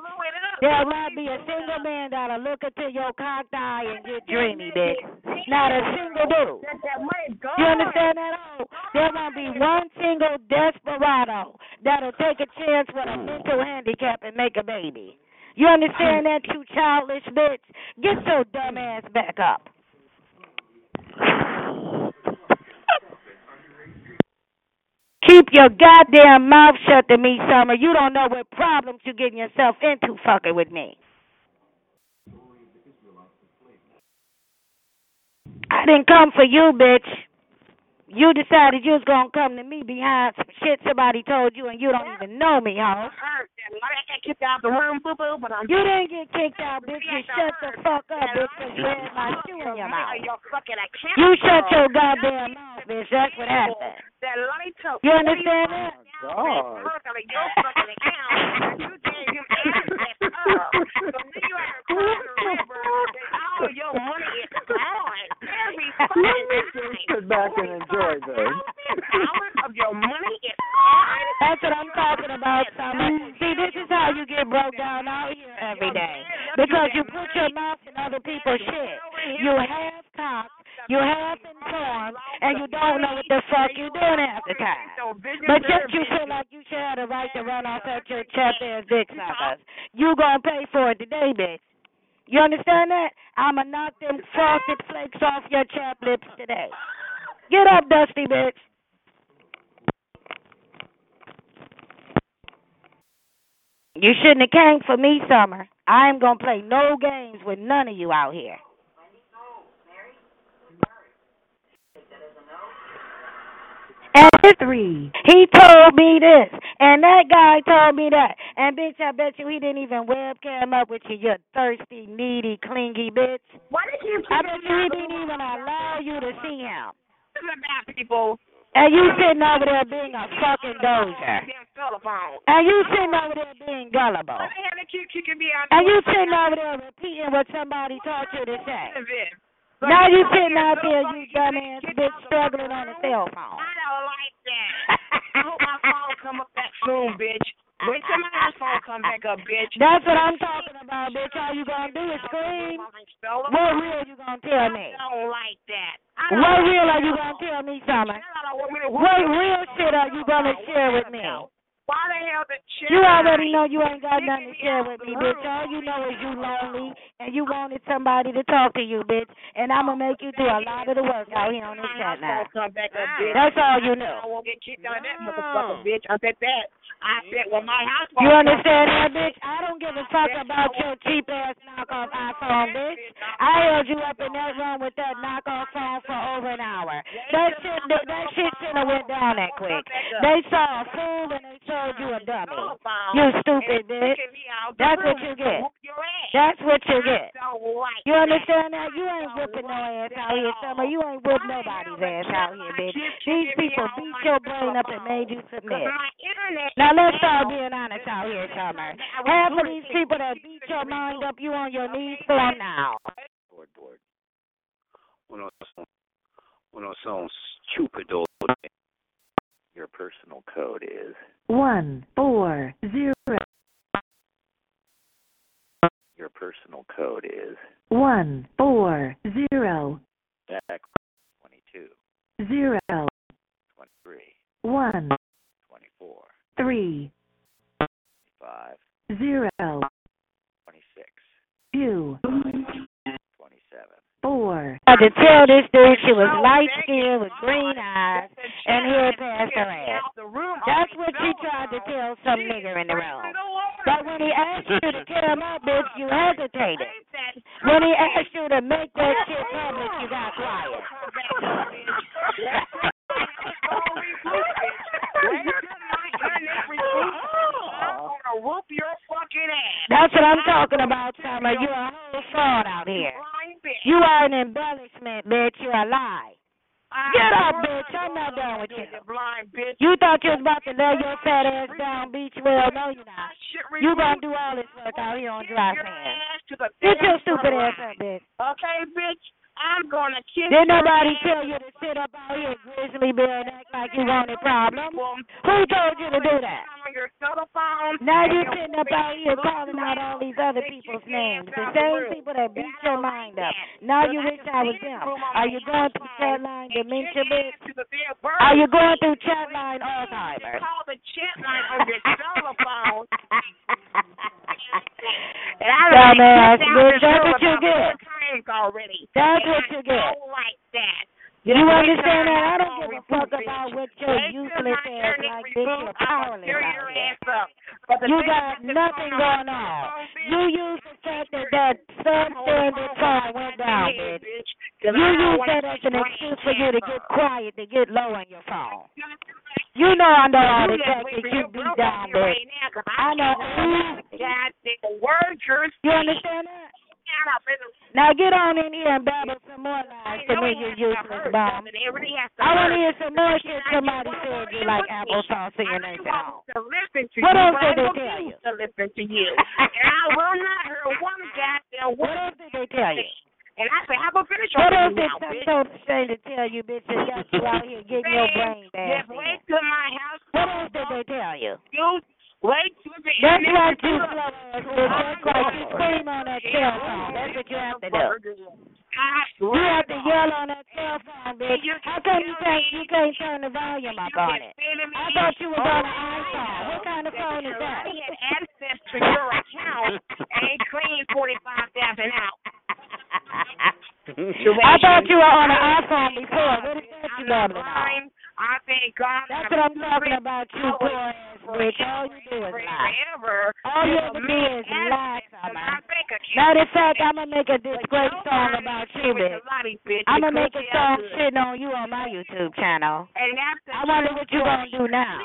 [0.61, 4.73] There'll not be a single man that'll look into your cocked eye and get dreamy,
[4.73, 4.97] bitch.
[5.49, 6.65] Not a single dude.
[7.59, 8.33] You understand that?
[8.61, 13.27] Oh, there won't be one single desperado that'll take a chance with a mm.
[13.27, 15.19] mental handicap and make a baby.
[15.55, 17.65] You understand that, you childish bitch?
[18.03, 18.99] Get your dumb mm.
[18.99, 19.69] ass back up.
[25.31, 27.75] Keep your goddamn mouth shut to me, Summer.
[27.75, 30.97] You don't know what problems you're getting yourself into fucking with me.
[35.71, 37.07] I didn't come for you, bitch.
[38.11, 41.81] You decided you was gonna come to me behind some shit somebody told you and
[41.81, 43.07] you don't even know me, huh?
[43.07, 43.47] Uh-uh.
[43.71, 46.83] I got kicked out the room, boo boo, but I'm You didn't get kicked out,
[46.83, 47.07] bitch.
[47.07, 50.19] You shut the fuck up, bitch, because you had my shoe in your mouth.
[50.19, 53.07] You shut your goddamn mouth, bitch.
[53.15, 54.03] That's what happened.
[54.27, 54.99] That light up.
[55.07, 55.95] You understand that?
[56.21, 56.83] God.
[56.83, 58.83] Your fucking account.
[58.83, 60.75] You gave him access up.
[60.75, 62.83] So then you have to call the river.
[63.39, 65.31] All your money is gone.
[65.47, 68.37] Every fucking Just sit back and enjoy this.
[69.13, 71.27] dollar of your money is gone.
[71.41, 73.09] That's what I'm talking about, Summer.
[73.37, 76.25] See, this is how you get broke down out here every day.
[76.57, 78.97] Because you put your mouth in other people's shit.
[79.41, 80.53] You half cocked,
[80.89, 84.89] you half informed, and you don't know what the fuck you're doing half the time.
[85.47, 88.25] But just you feel like you should have the right to run off at your
[88.33, 89.61] chapped ass dick suckers.
[89.93, 91.61] You gonna pay for it today, bitch.
[92.27, 93.11] You understand that?
[93.37, 96.71] I'ma knock them frosted flakes off your chapped lips today.
[97.51, 98.53] Get up, Dusty bitch.
[103.97, 105.69] You shouldn't have came for me, Summer.
[105.87, 108.57] I am gonna play no games with none of you out here.
[114.15, 118.35] And three, he told me this, and that guy told me that.
[118.57, 122.59] And bitch, I bet you he didn't even webcam up with you, you thirsty, needy,
[122.65, 123.39] clingy bitch.
[123.71, 126.93] Why did you I bet you he didn't even allow you to see him.
[127.49, 128.39] About people?
[128.75, 131.43] And you sitting over there being a fucking dozer.
[132.47, 134.39] And you sitting over there being gullible.
[134.39, 137.33] Why the hell did you you can be on And you sitting over there repeating
[137.35, 138.95] what somebody taught you to say.
[139.81, 143.57] Now you sitting out there, you dumbass bitch, struggling on a cell phone.
[143.57, 144.73] I don't like that.
[145.09, 147.49] I hope my phone come up back soon, bitch.
[147.89, 149.73] Wait till my phone come back up, bitch.
[149.81, 151.33] That's what I'm talking about, bitch.
[151.33, 152.77] All you gonna do is scream.
[152.77, 154.93] What real you gonna tell me?
[154.93, 155.97] I don't like that.
[156.29, 158.21] What real are you gonna tell me, Summer?
[158.93, 161.25] What real shit are you gonna share with me?
[161.91, 165.19] Why the hell did You already know you ain't got nothing to share with me,
[165.19, 165.43] bitch.
[165.43, 169.27] All you know is you lonely and you wanted somebody to talk to you, bitch.
[169.59, 171.91] And I'm gonna make you do a lot of the work out here on this
[171.99, 172.47] chat now.
[172.55, 173.35] come back up, bitch.
[173.35, 174.23] That's all you know.
[174.23, 176.07] I won't get kicked out of that motherfucker, bitch.
[176.07, 176.71] I bet that.
[177.01, 179.37] I bet when my house You understand that, bitch?
[179.41, 183.01] I don't give a fuck about your cheap ass knockoff iPhone, bitch.
[183.41, 187.01] I held you up in that room with that knockoff phone for over an hour.
[187.33, 189.81] That shit, that, shit shouldn't have went down that quick.
[190.21, 192.53] They saw a fool and they told you a dummy.
[193.17, 194.21] You stupid bitch.
[194.77, 195.61] That's what you get.
[196.33, 197.33] That's what you get.
[198.05, 198.93] You understand that?
[198.97, 200.85] You ain't whipping no ass out here, Summer.
[200.85, 202.95] You ain't whipping nobody's ass out here, bitch.
[203.25, 205.89] These people beat your brain up and made you submit.
[206.77, 208.95] Now let's start being honest out here, Summer.
[209.25, 212.59] Half of these people that beat your mind up, you on your knees for them
[212.59, 212.97] now.
[213.51, 213.99] Board, board.
[215.33, 215.85] Uno son,
[216.75, 217.29] uno son
[217.71, 218.25] stupido.
[219.81, 221.15] Your personal code is?
[221.47, 223.15] One, four, zero,
[226.19, 227.57] your personal code is?
[227.89, 229.17] One, four,
[229.51, 229.99] zero,
[230.51, 230.83] back
[231.41, 231.87] 22,
[232.47, 232.79] zero,
[233.75, 234.19] 23,
[234.61, 235.09] one,
[235.71, 236.25] 24,
[236.59, 237.11] three,
[237.79, 238.77] 25,
[239.19, 239.81] zero,
[240.67, 241.09] 26,
[241.73, 242.90] two, 27.
[244.23, 248.29] Four, I had to tell this dude she was light skinned with green eyes
[248.67, 250.03] and hair past her ass.
[250.67, 253.23] That's what she tried to tell some nigger in the room.
[253.85, 256.87] But when he asked you to come up, bitch, you hesitated.
[257.65, 260.81] When he asked you to make that shit public, you got quiet.
[267.93, 268.41] Oh.
[268.43, 269.87] whoop your fucking ass.
[269.89, 271.53] That's what I'm talking about, Summer.
[271.59, 273.13] You're a whole fraud out here.
[273.85, 275.57] You are an embellishment, bitch.
[275.61, 276.35] You're a lie.
[277.15, 277.95] Get up, bitch.
[277.95, 278.85] I'm not done with you.
[279.07, 279.79] Blind bitch.
[279.79, 282.67] You thought you was about to lay your fat ass down beach well.
[282.75, 283.31] No, you're not.
[283.81, 286.59] You gonna do all this work out here on dry sand.
[286.83, 288.27] Get your stupid ass up, bitch.
[288.43, 289.23] Okay, bitch.
[289.61, 293.53] I'm gonna kiss Did nobody tell you to sit up out here, grizzly bear, and
[293.53, 294.97] act like you wanted problems?
[294.97, 296.65] Who told you to do that?
[296.81, 298.01] On your telephone.
[298.01, 302.09] Now you're sitting up out here calling out all these other people's names, the same
[302.09, 303.53] people that beat your mind up.
[303.85, 305.05] Now you wish I was them.
[305.05, 307.61] Are you going through chat line dementia, bitch?
[308.41, 310.57] Are you going through chat line Alzheimer's?
[310.65, 313.05] Call the chat line on your telephone.
[315.61, 318.00] Dumbass, bitch, that's what you get.
[318.61, 319.09] Already.
[319.17, 319.97] That's And what I you get.
[319.97, 321.05] don't like that.
[321.41, 322.45] You understand that?
[322.53, 325.65] I don't give a fuck about what your useless ass like, bitch.
[325.65, 326.61] You're powerless out here.
[326.61, 327.49] ass up.
[327.89, 329.65] But the You got nothing going on on.
[329.65, 334.51] your phone, bitch, You use the fact that that substandard phone went down, bitch.
[334.85, 338.29] You use that as an excuse for you to get quiet, to get low on
[338.29, 338.85] your phone.
[339.73, 342.21] You know I know all the tactics you girl down, be bitch.
[342.21, 343.33] right now, 'cause I know.
[345.83, 346.70] You understand that?
[347.21, 350.57] Shut up, it's- Now get on in here and babble some more lies to me,
[350.57, 351.69] you useless bum.
[351.69, 355.53] Everybody has to I want to hear some more shit somebody said you like applesauce
[355.61, 356.41] in your nursing home.
[356.55, 358.35] to listen to What you, else did they tell you?
[358.41, 362.17] To listen to you, and I will not hear one goddamn What word.
[362.25, 363.05] else did they tell you?
[363.61, 365.45] And I say, have a finish What on else you did some bitch.
[365.45, 369.11] total stranger tell you, bitch, that got you out here getting your brain Just bashed
[369.13, 370.23] wait till my house.
[370.33, 371.53] What else did they tell you?
[371.75, 372.01] You
[372.43, 373.97] wait till the That's internet right, you.
[374.01, 374.67] That's
[375.25, 377.13] right, you scream on that cell phone.
[377.15, 378.05] That's what you have to do.
[379.41, 381.65] You have to yell on that cell phone, bitch.
[381.85, 384.53] How come you can't you can't turn the volume up on it?
[384.57, 386.75] I thought you was on an iPhone.
[386.75, 387.87] What kind of phone is that?
[387.89, 392.41] He had access to your account and cleaned forty five thousand out.
[394.11, 396.57] I thought you were on an iPhone before.
[396.67, 397.27] What is that you?
[397.31, 398.11] Blind.
[398.41, 399.29] I thank God.
[399.29, 401.77] That's what I'm talking about, you poor ass bitch.
[401.85, 402.97] All you do is lie.
[403.21, 403.53] Forever.
[403.65, 405.21] Oh, All you ever do is lie.
[406.37, 409.37] Matter of fact, I'm gonna make a this great song about you, bitch.
[409.37, 410.09] the lottie, bitch.
[410.09, 413.09] I'm gonna make a song shitting on you on my YouTube channel.
[413.13, 415.21] And the I wonder what you gonna do now.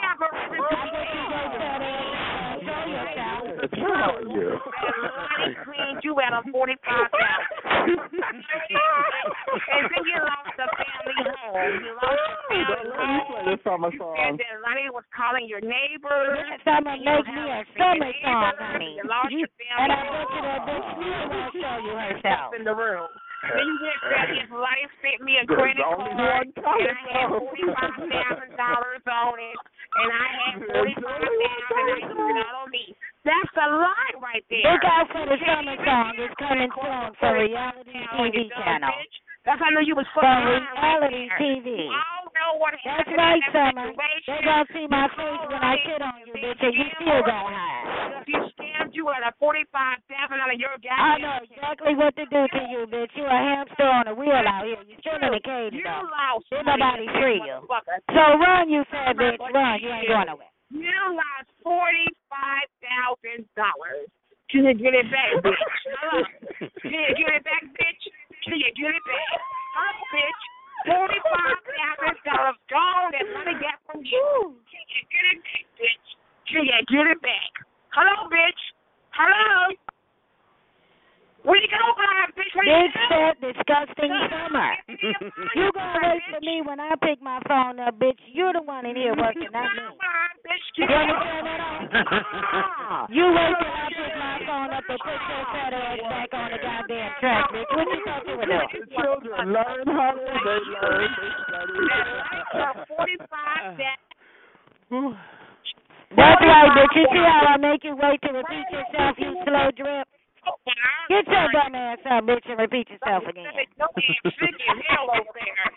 [2.66, 3.70] Show yourself.
[3.72, 4.58] Tell you.
[4.58, 8.00] Lottie cleaned you at a forty-five thousand.
[8.26, 11.74] and then you lost the family home.
[11.86, 14.18] You lost the family Don't let me play this summer And song.
[14.42, 16.38] then Lottie was calling your neighbors.
[16.66, 18.98] Summer, You make me a freaking summer song, honey.
[18.98, 20.18] You lost your family and I home.
[20.18, 22.50] bet you that bitch still won't show you herself.
[22.58, 23.10] in the room.
[23.46, 27.94] Then you went there, if Lottie sent me a credit card, and I had forty-five
[28.10, 29.58] thousand dollars on it,
[29.96, 32.96] and I had thousand, and I used it all on me.
[33.24, 34.62] That's a lie right there.
[34.62, 36.14] Look out for the summer song.
[36.20, 38.94] It's coming soon for reality TV channel.
[39.46, 41.38] That's how I knew you was fucking right reality there.
[41.38, 41.70] TV.
[41.86, 43.94] I don't know what That's right, Summer.
[43.94, 47.54] They gonna see my face when I shit on you, bitch, and you still gonna
[47.54, 48.26] hide.
[48.26, 51.94] If you scammed you at a forty-five thousand out of your goddamn I know exactly
[51.94, 53.14] what to do to you, bitch.
[53.14, 54.82] You a hamster on a wheel out here.
[54.82, 57.62] You still in a cage, You lost nobody free you.
[58.18, 59.38] So run, you fat bitch.
[59.38, 59.78] Run.
[59.78, 60.50] You ain't going nowhere.
[60.74, 64.10] You lost forty-five thousand dollars.
[64.50, 65.62] Can you get it back, bitch?
[66.82, 68.04] Can you get it back, bitch?
[68.46, 69.42] Can you get it back?
[69.74, 70.42] Hello, bitch?
[70.86, 74.54] Forty-five thousand dollars gone that money got from you.
[74.70, 76.08] Can you get it back, bitch?
[76.46, 77.52] Can you get it back?
[77.90, 78.62] Hello, bitch?
[79.18, 79.74] Hello?
[81.46, 82.54] Where you go, Bob, bitch?
[82.58, 83.00] Where Big go?
[83.10, 84.72] fat disgusting summer.
[85.56, 88.18] You gonna wait for me when I pick my phone up, bitch.
[88.34, 89.86] You're the one in here working, not me.
[90.78, 93.08] You understand that?
[93.10, 96.52] You wait till I pick my phone up and put your fat ass back on
[96.52, 97.70] the goddamn track, bitch.
[97.76, 98.70] What you thought you were doing?
[98.98, 101.10] Children learn how to they learn.
[101.14, 101.78] They study.
[106.16, 106.96] That's right, bitch.
[106.96, 110.08] You see how I make you wait to repeat yourself, you slow drip?
[111.10, 113.46] Get your dumb ass up, bitch, and repeat yourself again.
[113.78, 115.70] No damn sick as hell over there.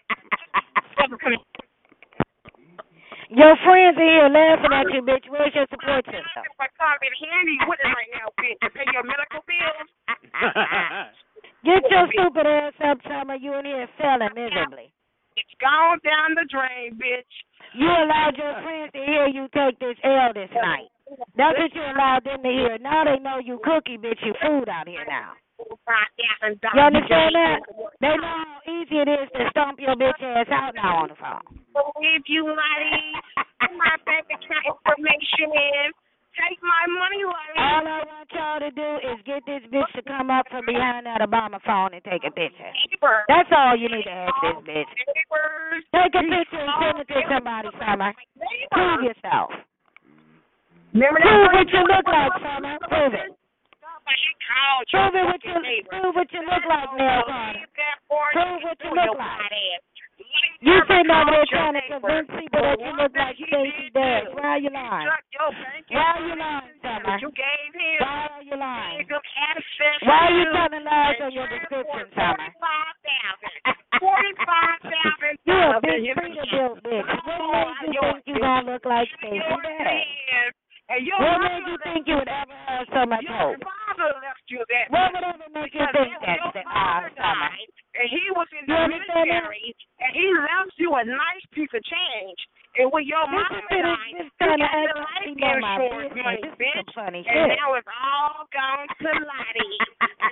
[3.29, 5.29] Your friends are here laughing at you, bitch.
[5.29, 6.45] Where's your support system?
[6.49, 9.89] If I come in handy with it right now, bitch, to pay your medical bills.
[11.65, 13.37] Get your stupid ass up, Summer.
[13.37, 14.93] You in here failing miserably.
[15.37, 17.33] It's gone down the drain, bitch.
[17.77, 20.89] You allowed your friends to hear you take this L this night.
[21.37, 22.79] That's what you allowed them to hear.
[22.79, 24.21] Now they know you cookie, bitch.
[24.25, 25.33] You food out here now.
[25.59, 27.59] You understand that?
[28.01, 31.19] They know how easy it is to stomp your bitch ass out now on the
[31.19, 31.43] phone.
[31.75, 33.13] Believe you, Lottie.
[33.75, 35.95] My bank account information is.
[36.39, 37.59] Take my money, Lottie.
[37.59, 41.07] All I want y'all to do is get this bitch to come up from behind
[41.07, 42.71] that Obama phone and take a picture.
[43.27, 44.93] That's all you need to ask this bitch.
[45.91, 48.15] Take a picture and send it to somebody, Summer.
[48.71, 49.51] Prove yourself.
[50.93, 52.79] Remember Prove what you look like, Summer.
[52.89, 53.31] Prove it.
[54.89, 55.53] Prove it what you
[55.85, 57.61] prove what you look like, Nell Carter.
[57.61, 59.85] Leave that boy Prove what you look like.
[60.65, 64.27] You sitting over there trying to convince people that you look like Stacey Dash.
[64.35, 65.07] Why are you lying?
[65.07, 67.17] Shut your bank Why are you lying, Summer?
[67.21, 68.01] You gave him.
[68.03, 68.99] Why are you lying?
[68.99, 72.49] Gave him access Why are you telling lies on your description, Summer?
[72.59, 73.55] Forty-five thousand.
[74.03, 75.37] Forty-five thousand.
[75.49, 77.07] You a big Peterbilt bitch.
[77.07, 80.59] What made you think you gonna look like Stacey Dash?
[80.89, 83.57] And your What made you think you would ever have so much Your
[83.99, 84.15] hope?
[84.15, 84.87] father left you that.
[84.89, 87.69] What would ever make you think your that, father uh, died,
[87.99, 92.39] and he was in the military, and he left you a nice piece of change.
[92.79, 96.47] And when your This mama died, you got the life you know my insurance money,
[96.63, 96.91] bitch.
[96.95, 97.59] funny And shit.
[97.59, 99.77] now it's all gone to Lottie.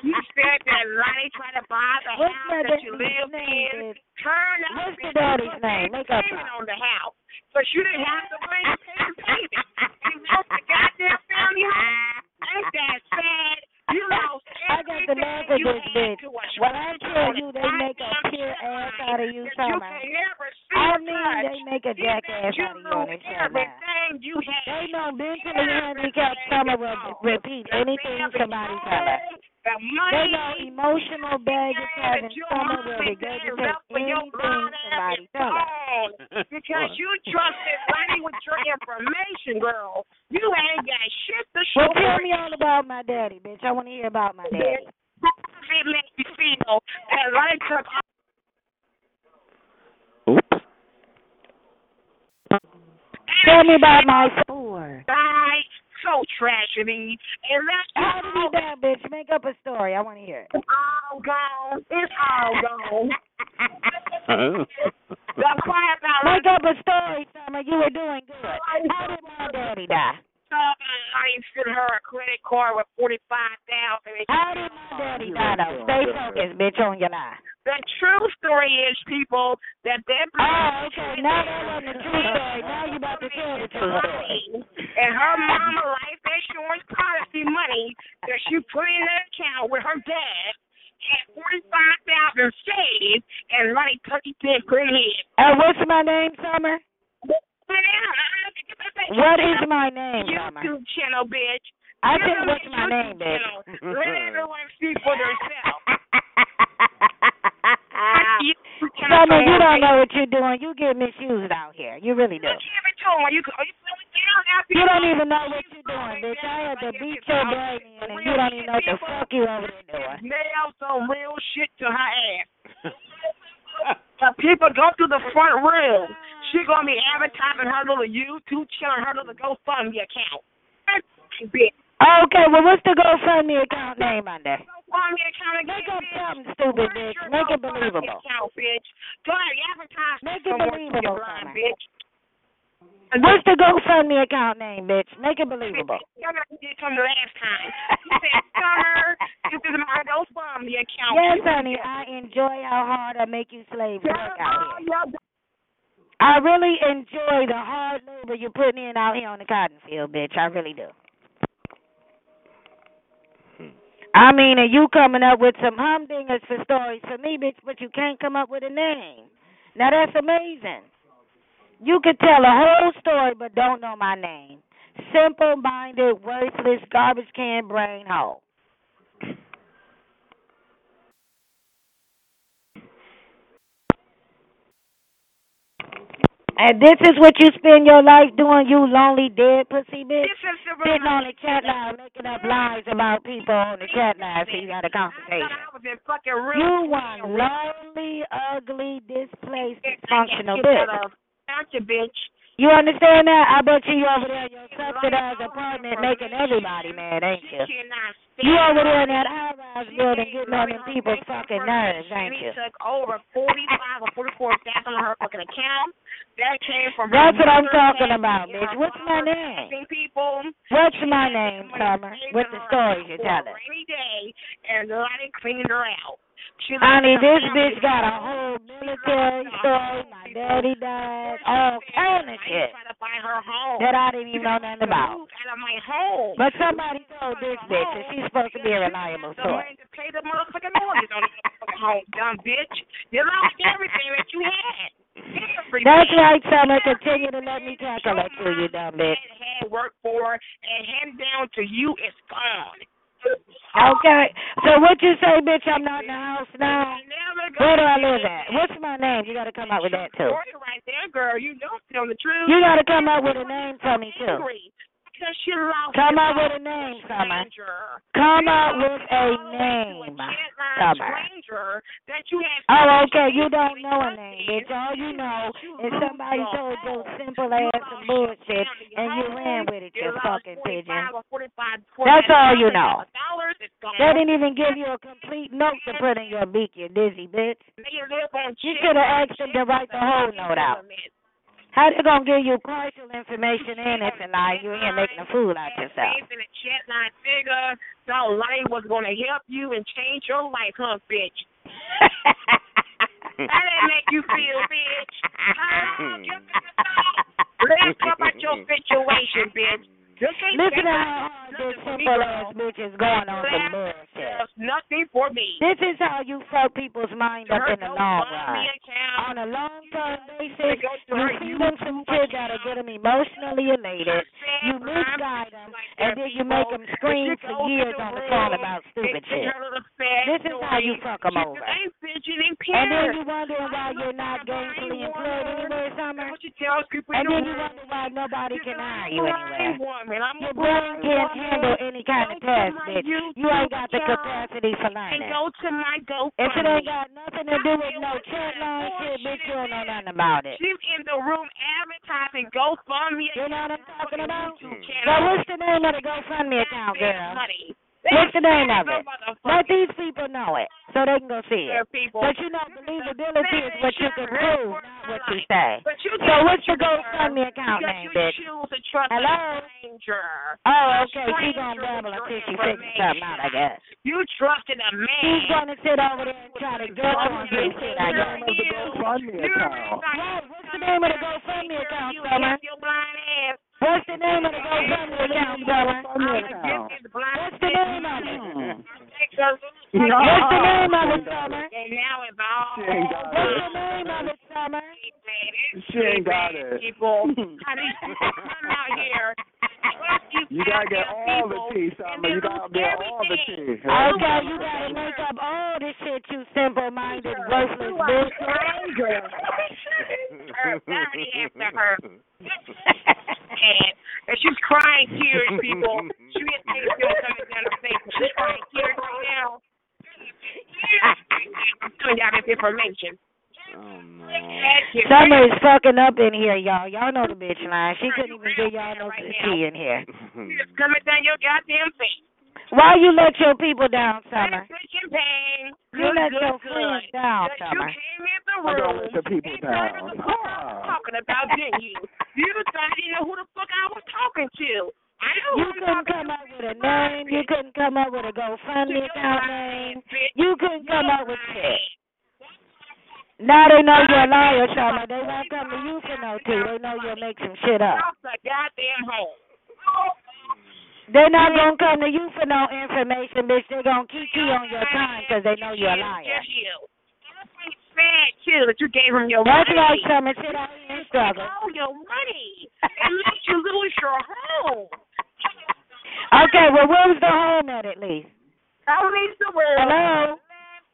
[0.07, 3.99] you said that Lottie tried to buy the What's house that you lived in.
[4.23, 5.91] Turn up What's the and daddy's name?
[5.91, 7.17] Make up payment on the house.
[7.51, 9.67] But you didn't have to bring the payment payment.
[10.07, 12.26] You lost the goddamn family home.
[12.43, 13.59] Ain't that sad?
[13.95, 16.23] You lost I got at everything you this bitch.
[16.59, 19.87] When I tell you they make a pure ass out of you, that you Summer.
[19.87, 23.47] can never see I mean they make a jackass out of you on this show
[23.47, 24.65] everything you had.
[24.67, 29.21] They know mentally handicapped Summer will repeat anything somebody tell her.
[29.67, 33.67] The money They know emotional baggage having that your Summer mom will and dad regurgitate
[33.67, 36.47] left for your anything blind ass somebody tell her.
[36.55, 40.07] Because you trusted Lenny with your information, girl.
[40.31, 43.59] You ain't got shit to show Well, tell me all about my daddy, bitch.
[43.67, 44.87] I want to hear about my daddy.
[44.87, 46.79] How it make you feel
[47.11, 47.87] that Lenny took
[50.31, 50.63] Oops.
[53.43, 55.67] Tell me about my four, die
[56.07, 57.19] so tragedy
[57.51, 59.11] and that's How did he die, bitch?
[59.11, 59.95] Make up a story.
[59.95, 60.51] I want to hear it.
[60.55, 61.83] It's all gone.
[61.91, 63.11] It's all gone.
[65.37, 67.63] the quiet about Make up a story, Summer.
[67.67, 68.59] You were doing good.
[68.63, 68.79] How
[69.11, 70.23] did my daddy die?
[70.47, 72.79] Uh, I sent her a credit card.
[72.79, 74.23] with forty five thousand.
[74.31, 75.83] How did my daddy die though?
[75.83, 77.35] Stay focused, bitch, on your lie.
[77.67, 80.27] The true story is, people, that that.
[80.39, 81.19] Oh, okay.
[81.19, 82.63] Now that wasn't the true story.
[82.63, 84.43] Now you about to tell the true story.
[84.77, 87.97] And her mama life insurance policy money
[88.29, 90.51] that she put in the account with her dad
[91.07, 93.25] had forty five thousand saved
[93.57, 95.17] and money thirty cents put in.
[95.39, 96.79] And what's my name, Summer?
[99.17, 100.61] What is my name, Summer?
[100.61, 101.67] YouTube channel, bitch.
[102.03, 103.41] I them what's my name, bitch?
[103.83, 105.85] Let everyone see for themselves.
[109.09, 110.59] Summer, you don't know what you're doing.
[110.61, 111.97] You get misused out here.
[111.97, 112.49] You really do.
[112.49, 113.25] Give it to him.
[113.33, 116.43] You, are you feeling down after You don't even know what you're doing, bitch.
[116.45, 119.31] I had to beat your brain in, and you don't even know what the fuck
[119.33, 120.29] you over there doing.
[120.29, 122.49] nail some real shit to her ass.
[124.21, 126.09] the people go to the front room.
[126.53, 130.45] She gonna be advertising her little YouTube channel, her little GoFundMe account.
[131.53, 131.75] Bitch.
[131.97, 134.61] Oh, okay, well, what's the GoFundMe account name under?
[134.61, 136.13] GoFundMe account again, Make up bitch.
[136.21, 137.17] something stupid, bitch.
[137.33, 138.21] Make it believable.
[138.21, 138.87] Account, bitch.
[139.25, 140.21] Go ahead, advertise.
[140.21, 141.57] Make it believable, shit, Ron, Summer.
[141.57, 141.83] bitch.
[143.17, 145.09] What's the GoFundMe account name, bitch?
[145.23, 145.97] Make it believable.
[146.21, 147.69] Y'all got to did from the last time.
[148.05, 149.17] You said, Summer,
[149.57, 151.17] this is my GoFundMe account.
[151.17, 155.17] Yes, honey, I enjoy how hard I make you slaves work out here.
[156.21, 160.13] I really enjoy the hard labor you're putting in out here on the cotton field,
[160.13, 160.37] bitch.
[160.37, 160.89] I really do.
[164.17, 167.83] I mean, and you coming up with some humdingers for stories for me, bitch, but
[167.83, 169.29] you can't come up with a name.
[169.77, 170.89] Now that's amazing.
[171.85, 174.61] You could tell a whole story but don't know my name.
[175.13, 178.41] Simple minded, worthless, garbage can brain hole.
[186.59, 190.25] And this is what you spend your life doing, you lonely dead pussy bitch.
[190.25, 193.89] This is the Sitting on the chat line making up lies about people on the
[193.93, 195.53] chat line so you got a conversation.
[195.53, 200.89] I was in fucking real You one lonely, ugly, displaced, dysfunctional bitch.
[201.45, 202.19] Gotcha, bitch.
[202.57, 203.45] You understand that?
[203.53, 207.61] I bet you you over there in your subsidized apartment making everybody mad, ain't you?
[208.41, 212.33] You over there in that high rise building getting on them people's fucking nerves, ain't
[212.41, 212.57] She you?
[212.57, 215.93] took over forty five or forty four thousand on her fucking account.
[216.41, 218.73] That came from That's what I'm talking about, bitch.
[218.81, 219.69] What's my name?
[219.93, 220.49] People.
[220.73, 222.13] What's my name, Summer?
[222.33, 223.53] With the stories you're a telling.
[223.53, 224.21] rainy day,
[224.73, 226.21] and the lighting cleaned her out.
[226.67, 230.03] She Honey, this bitch got a whole military story.
[230.11, 231.39] My daddy died.
[231.47, 233.79] All kind of shit Try to buy her home.
[233.81, 235.21] that I didn't even know nothing about.
[235.21, 236.35] Move out of my home.
[236.37, 239.69] But somebody told this bitch that she's supposed to be a reliable source.
[239.95, 241.31] pay the motherfucking mortgage on the
[241.77, 242.75] home, dumb bitch.
[243.13, 244.91] You lost everything that you had.
[245.85, 246.81] That's right, Summer.
[246.85, 249.21] Continue to let me tackle that to you, dumb bitch.
[249.63, 252.81] Had worked for and hand down to you is gone.
[253.77, 254.25] Okay.
[254.65, 255.67] So what you say, bitch?
[255.69, 256.97] I'm not in the house now.
[257.59, 258.53] Where do I live at?
[258.53, 259.25] What's my name?
[259.27, 260.33] You got to come up with that too.
[260.33, 261.39] Right there, girl.
[261.39, 262.49] You know tell the truth.
[262.49, 264.39] You got to come up with a name for me too.
[265.17, 265.97] Because she lost.
[265.97, 267.01] Come up with a name.
[267.09, 267.65] Come You
[268.53, 271.09] up with a name, Caroline Summer.
[271.09, 273.33] stranger that you Oh, okay.
[273.33, 274.69] You don't know a name, bitch.
[274.69, 279.97] All you know is somebody told you simple ass bullshit and you ran with it,
[279.97, 280.93] you fucking pigeon.
[280.93, 283.01] That's all you know.
[283.97, 287.25] They didn't even give you a complete note to put in your beak, you dizzy
[287.25, 287.65] bitch.
[287.79, 290.85] You should have asked them to write the whole note out.
[291.77, 294.65] How they gonna give you partial information in it tonight?
[294.65, 296.17] You ain't making a fool out yourself.
[296.25, 297.77] in a chat line figure,
[298.09, 301.37] so light was gonna help you and change your life, huh, bitch?
[303.37, 305.17] How that make you feel, bitch?
[305.37, 306.33] Huh?
[307.61, 309.85] Let's talk about your situation, bitch.
[310.17, 313.69] Listen to how hard this nothing for me, simple ass bitch is going on some
[313.69, 314.49] bullshit.
[314.57, 315.61] Nothing for me.
[315.61, 318.65] This is how you fuck people's mind up in the long run.
[319.29, 324.25] On a long term basis, you see them some shit that'll get them emotionally elated.
[324.65, 325.69] You misguide them,
[326.01, 329.53] and then you make them scream for years on the phone about stupid shit.
[329.53, 331.61] This is how you fuck them over.
[331.61, 331.93] And
[332.89, 336.33] then you wondering why you're not gainfully employed anywhere, Summer.
[336.33, 340.06] And then you wonder why nobody can hire you anywhere.
[340.07, 343.07] Your brain can't handle any kind of test, bitch.
[343.07, 345.31] You ain't got the capacity for And learning.
[345.35, 346.31] go to my go.
[346.39, 349.71] If it ain't got nothing to do with no chat line shit, bitch, you don't
[349.71, 350.59] know nothing about it.
[350.63, 351.49] She's in the room
[351.83, 353.27] advertising GoFundMe.
[353.35, 354.55] You know what I'm talking about?
[354.63, 357.35] Well, what's the name of the GoFundMe account, girl?
[357.35, 357.75] Money.
[358.13, 359.03] What's the name of it?
[359.45, 361.83] Let these people know it so they can go see it.
[361.91, 362.23] People.
[362.23, 365.83] But you know, believability is what you can prove, not what you say.
[365.83, 368.39] But you So what's your GoFundMe account name, you bitch?
[368.91, 369.61] trust Hello?
[369.83, 370.23] stranger.
[370.67, 371.27] Oh, okay.
[371.27, 373.81] She stranger gonna babble with until she figures something out, I guess.
[374.05, 375.09] You trusted a man.
[375.21, 378.31] She's gonna sit over there and try to get on this shit, I guess.
[378.37, 380.03] Name of the GoFundMe account.
[380.03, 382.59] Right, what's the name of the GoFundMe account, You Summer?
[383.81, 384.17] Got your blind ass.
[384.17, 386.41] What's the name of the GoFundMe account, Summer?
[387.13, 388.41] What's the name of it?
[388.41, 388.81] Hmm.
[389.93, 391.65] What's the name of it, Summer?
[391.69, 394.81] And now it's all She ain't What's the name of it, Summer?
[395.93, 396.81] She ain't got it.
[396.81, 397.29] people.
[397.29, 399.37] How these people come out here.
[400.49, 402.29] You gotta get all the tea, Summer.
[402.33, 403.77] You gotta get all the tea.
[403.77, 408.33] Okay, you gotta make up all this shit, you simple-minded, worthless bitch.
[410.57, 411.99] Her body after her.
[412.01, 412.17] and,
[413.61, 416.01] and she's crying tears, people.
[416.33, 418.01] She has tears still coming down her face.
[418.17, 419.61] She's crying tears right now.
[421.85, 423.21] I'm telling y'all this information.
[423.75, 424.27] Oh no.
[425.11, 426.89] Summer is fucking up in here, y'all.
[426.89, 427.95] Y'all know the bitch line.
[428.01, 430.05] She couldn't even give y'all no tea in here.
[430.37, 432.23] It's coming down your goddamn face.
[432.71, 434.67] Why you let your people down, Summer?
[434.67, 435.71] Pain.
[435.95, 436.67] You let good, your good.
[436.67, 437.87] friends down, That Summer.
[437.89, 438.79] You came in the I room.
[438.83, 439.91] don't let the people down.
[440.83, 441.95] talking about, didn't you?
[442.35, 444.71] You thought you know who the fuck I was talking to.
[445.23, 447.25] I know You couldn't come up with a name.
[447.31, 449.97] You couldn't come up with a GoFundMe account name.
[450.35, 451.81] You couldn't come up with shit.
[453.39, 455.05] Now they know you're a liar, Summer.
[455.05, 456.57] They won't come to you for no tea.
[456.57, 458.01] They know you'll make some shit up.
[458.25, 459.37] Goddamn home.
[461.13, 463.69] They're not gonna come to you for no information, bitch.
[463.69, 466.41] They're gonna keep you on your time because they know you're a liar.
[467.97, 469.81] Sad too that you gave him your That's money.
[469.81, 470.35] right, Summer.
[470.37, 471.45] Sit here and struggle.
[471.45, 472.69] All your money.
[472.69, 474.89] It makes you lose your home.
[476.27, 478.27] Okay, well, where was the home at at least?
[478.85, 479.79] How needs the world?
[479.79, 480.37] Hello?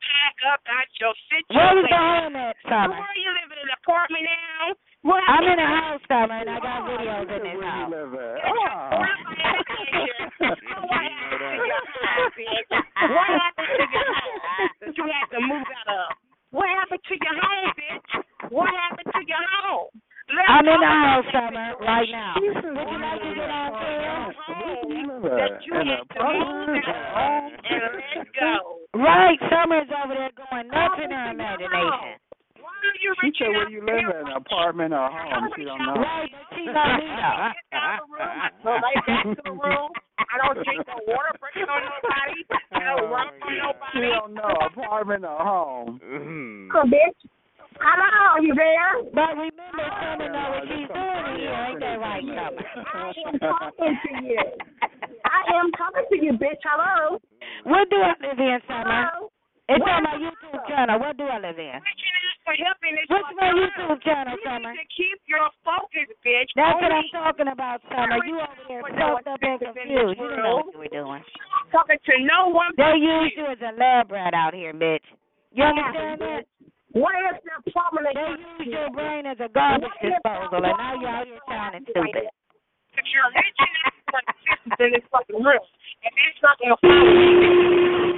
[0.02, 1.54] Pack up, got your situation.
[1.54, 2.98] Where was the home at, Summer?
[2.98, 4.74] Where are you living in an apartment now?
[5.02, 7.60] What I'm in a house, Summer, and I got oh, videos in this Where oh,
[7.62, 7.90] you house.
[7.90, 8.38] live at?
[8.42, 8.70] What
[13.30, 14.38] happened to your home
[14.82, 16.14] that you had to move out of?
[16.50, 18.10] What happened to your home, bitch?
[18.50, 19.90] What happened to your home?
[20.30, 22.34] Let's I'm in talk the house, Summer, right now.
[22.38, 24.34] Would you like to get on film?
[24.38, 28.81] Where you live That you had to move out and let go.
[28.94, 32.20] Right, Summer's over there going nuts in her imagination.
[33.22, 35.48] She said where you live at, an apartment or home.
[35.56, 35.94] She don't know.
[35.96, 37.52] Right, but she know me though.
[38.62, 39.90] So right back to the room.
[40.18, 42.40] I don't drink no water, break on nobody.
[42.72, 44.08] I don't run from She nobody.
[44.12, 46.00] don't know, apartment or home.
[46.04, 46.70] Mm-hmm.
[46.72, 47.20] Come, bitch.
[47.80, 49.02] Hello, are you there?
[49.14, 52.64] But remember, Summer know what she's doing here, ain't that right, Summer?
[52.92, 54.42] I am talking to you.
[55.24, 56.60] I am talking to you, bitch.
[56.64, 57.18] Hello.
[57.64, 58.84] What do I live in, Summer?
[59.10, 59.30] Hello.
[59.70, 59.90] It's What?
[59.94, 60.98] on my YouTube channel.
[60.98, 61.78] What do I live in?
[62.44, 64.74] For helping this What's my YouTube channel, You Summer?
[64.74, 66.50] need to keep your focus, bitch.
[66.58, 68.18] That's what I'm talking about, Summer.
[68.26, 70.18] You over there fucked up and confused.
[70.18, 71.22] You didn't know what you were doing.
[71.70, 72.74] talking to no one.
[72.76, 75.06] They use you as a lab rat out here, bitch.
[75.54, 76.42] You understand that?
[76.92, 78.04] What is the problem?
[78.04, 82.28] They use your brain as a garbage disposal, and now you're out here sounding stupid.
[82.94, 85.64] If you're reaching out for assistance in this fucking room,
[86.04, 88.11] and that's not gonna follow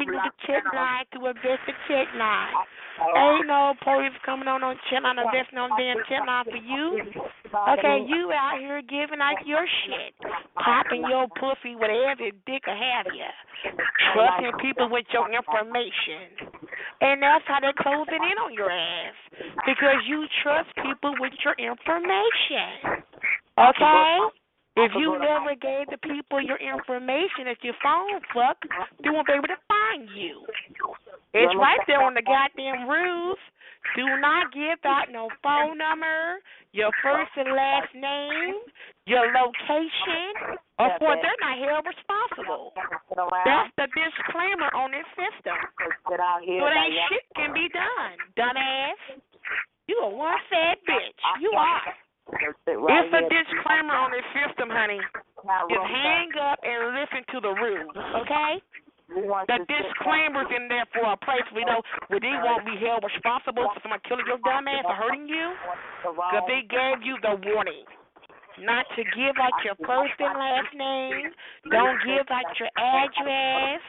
[0.00, 2.54] is coming to the chat line to invest the chat line.
[3.16, 7.00] Ain't no police coming on on chat line, investing on damn chat line for you.
[7.52, 10.16] Okay, you out here giving out your shit,
[10.56, 13.28] popping your pussy, whatever dick will have you,
[14.14, 16.48] trusting people with your information,
[17.00, 19.16] and that's how they're closing in on your ass
[19.66, 23.04] because you trust people with your information.
[23.60, 24.18] Okay.
[24.74, 28.56] If you never gave the people your information at your phone, fuck,
[29.04, 30.46] they won't be able to find you.
[31.34, 33.38] It's right there on the goddamn rules.
[33.98, 36.38] Do not give out no phone number,
[36.70, 38.62] your first and last name,
[39.10, 42.70] your location, or for they're not held responsible.
[43.42, 45.58] That's the disclaimer on this system.
[46.06, 46.62] Get out here.
[46.62, 47.10] So Diane.
[47.10, 49.18] shit can be done, dumbass.
[49.90, 51.18] You a one fat bitch.
[51.42, 51.90] You are.
[52.30, 55.02] It's a disclaimer on this system, honey.
[55.68, 58.62] Just hang up and listen to the rules, okay?
[59.12, 63.68] The disclaimer's in there for a place we know where they won't be held responsible
[63.74, 65.52] for someone killing your dumb ass or hurting you.
[66.02, 67.84] Because they gave you the warning
[68.60, 71.32] not to give out your first and last name.
[71.70, 73.80] Don't give out your address.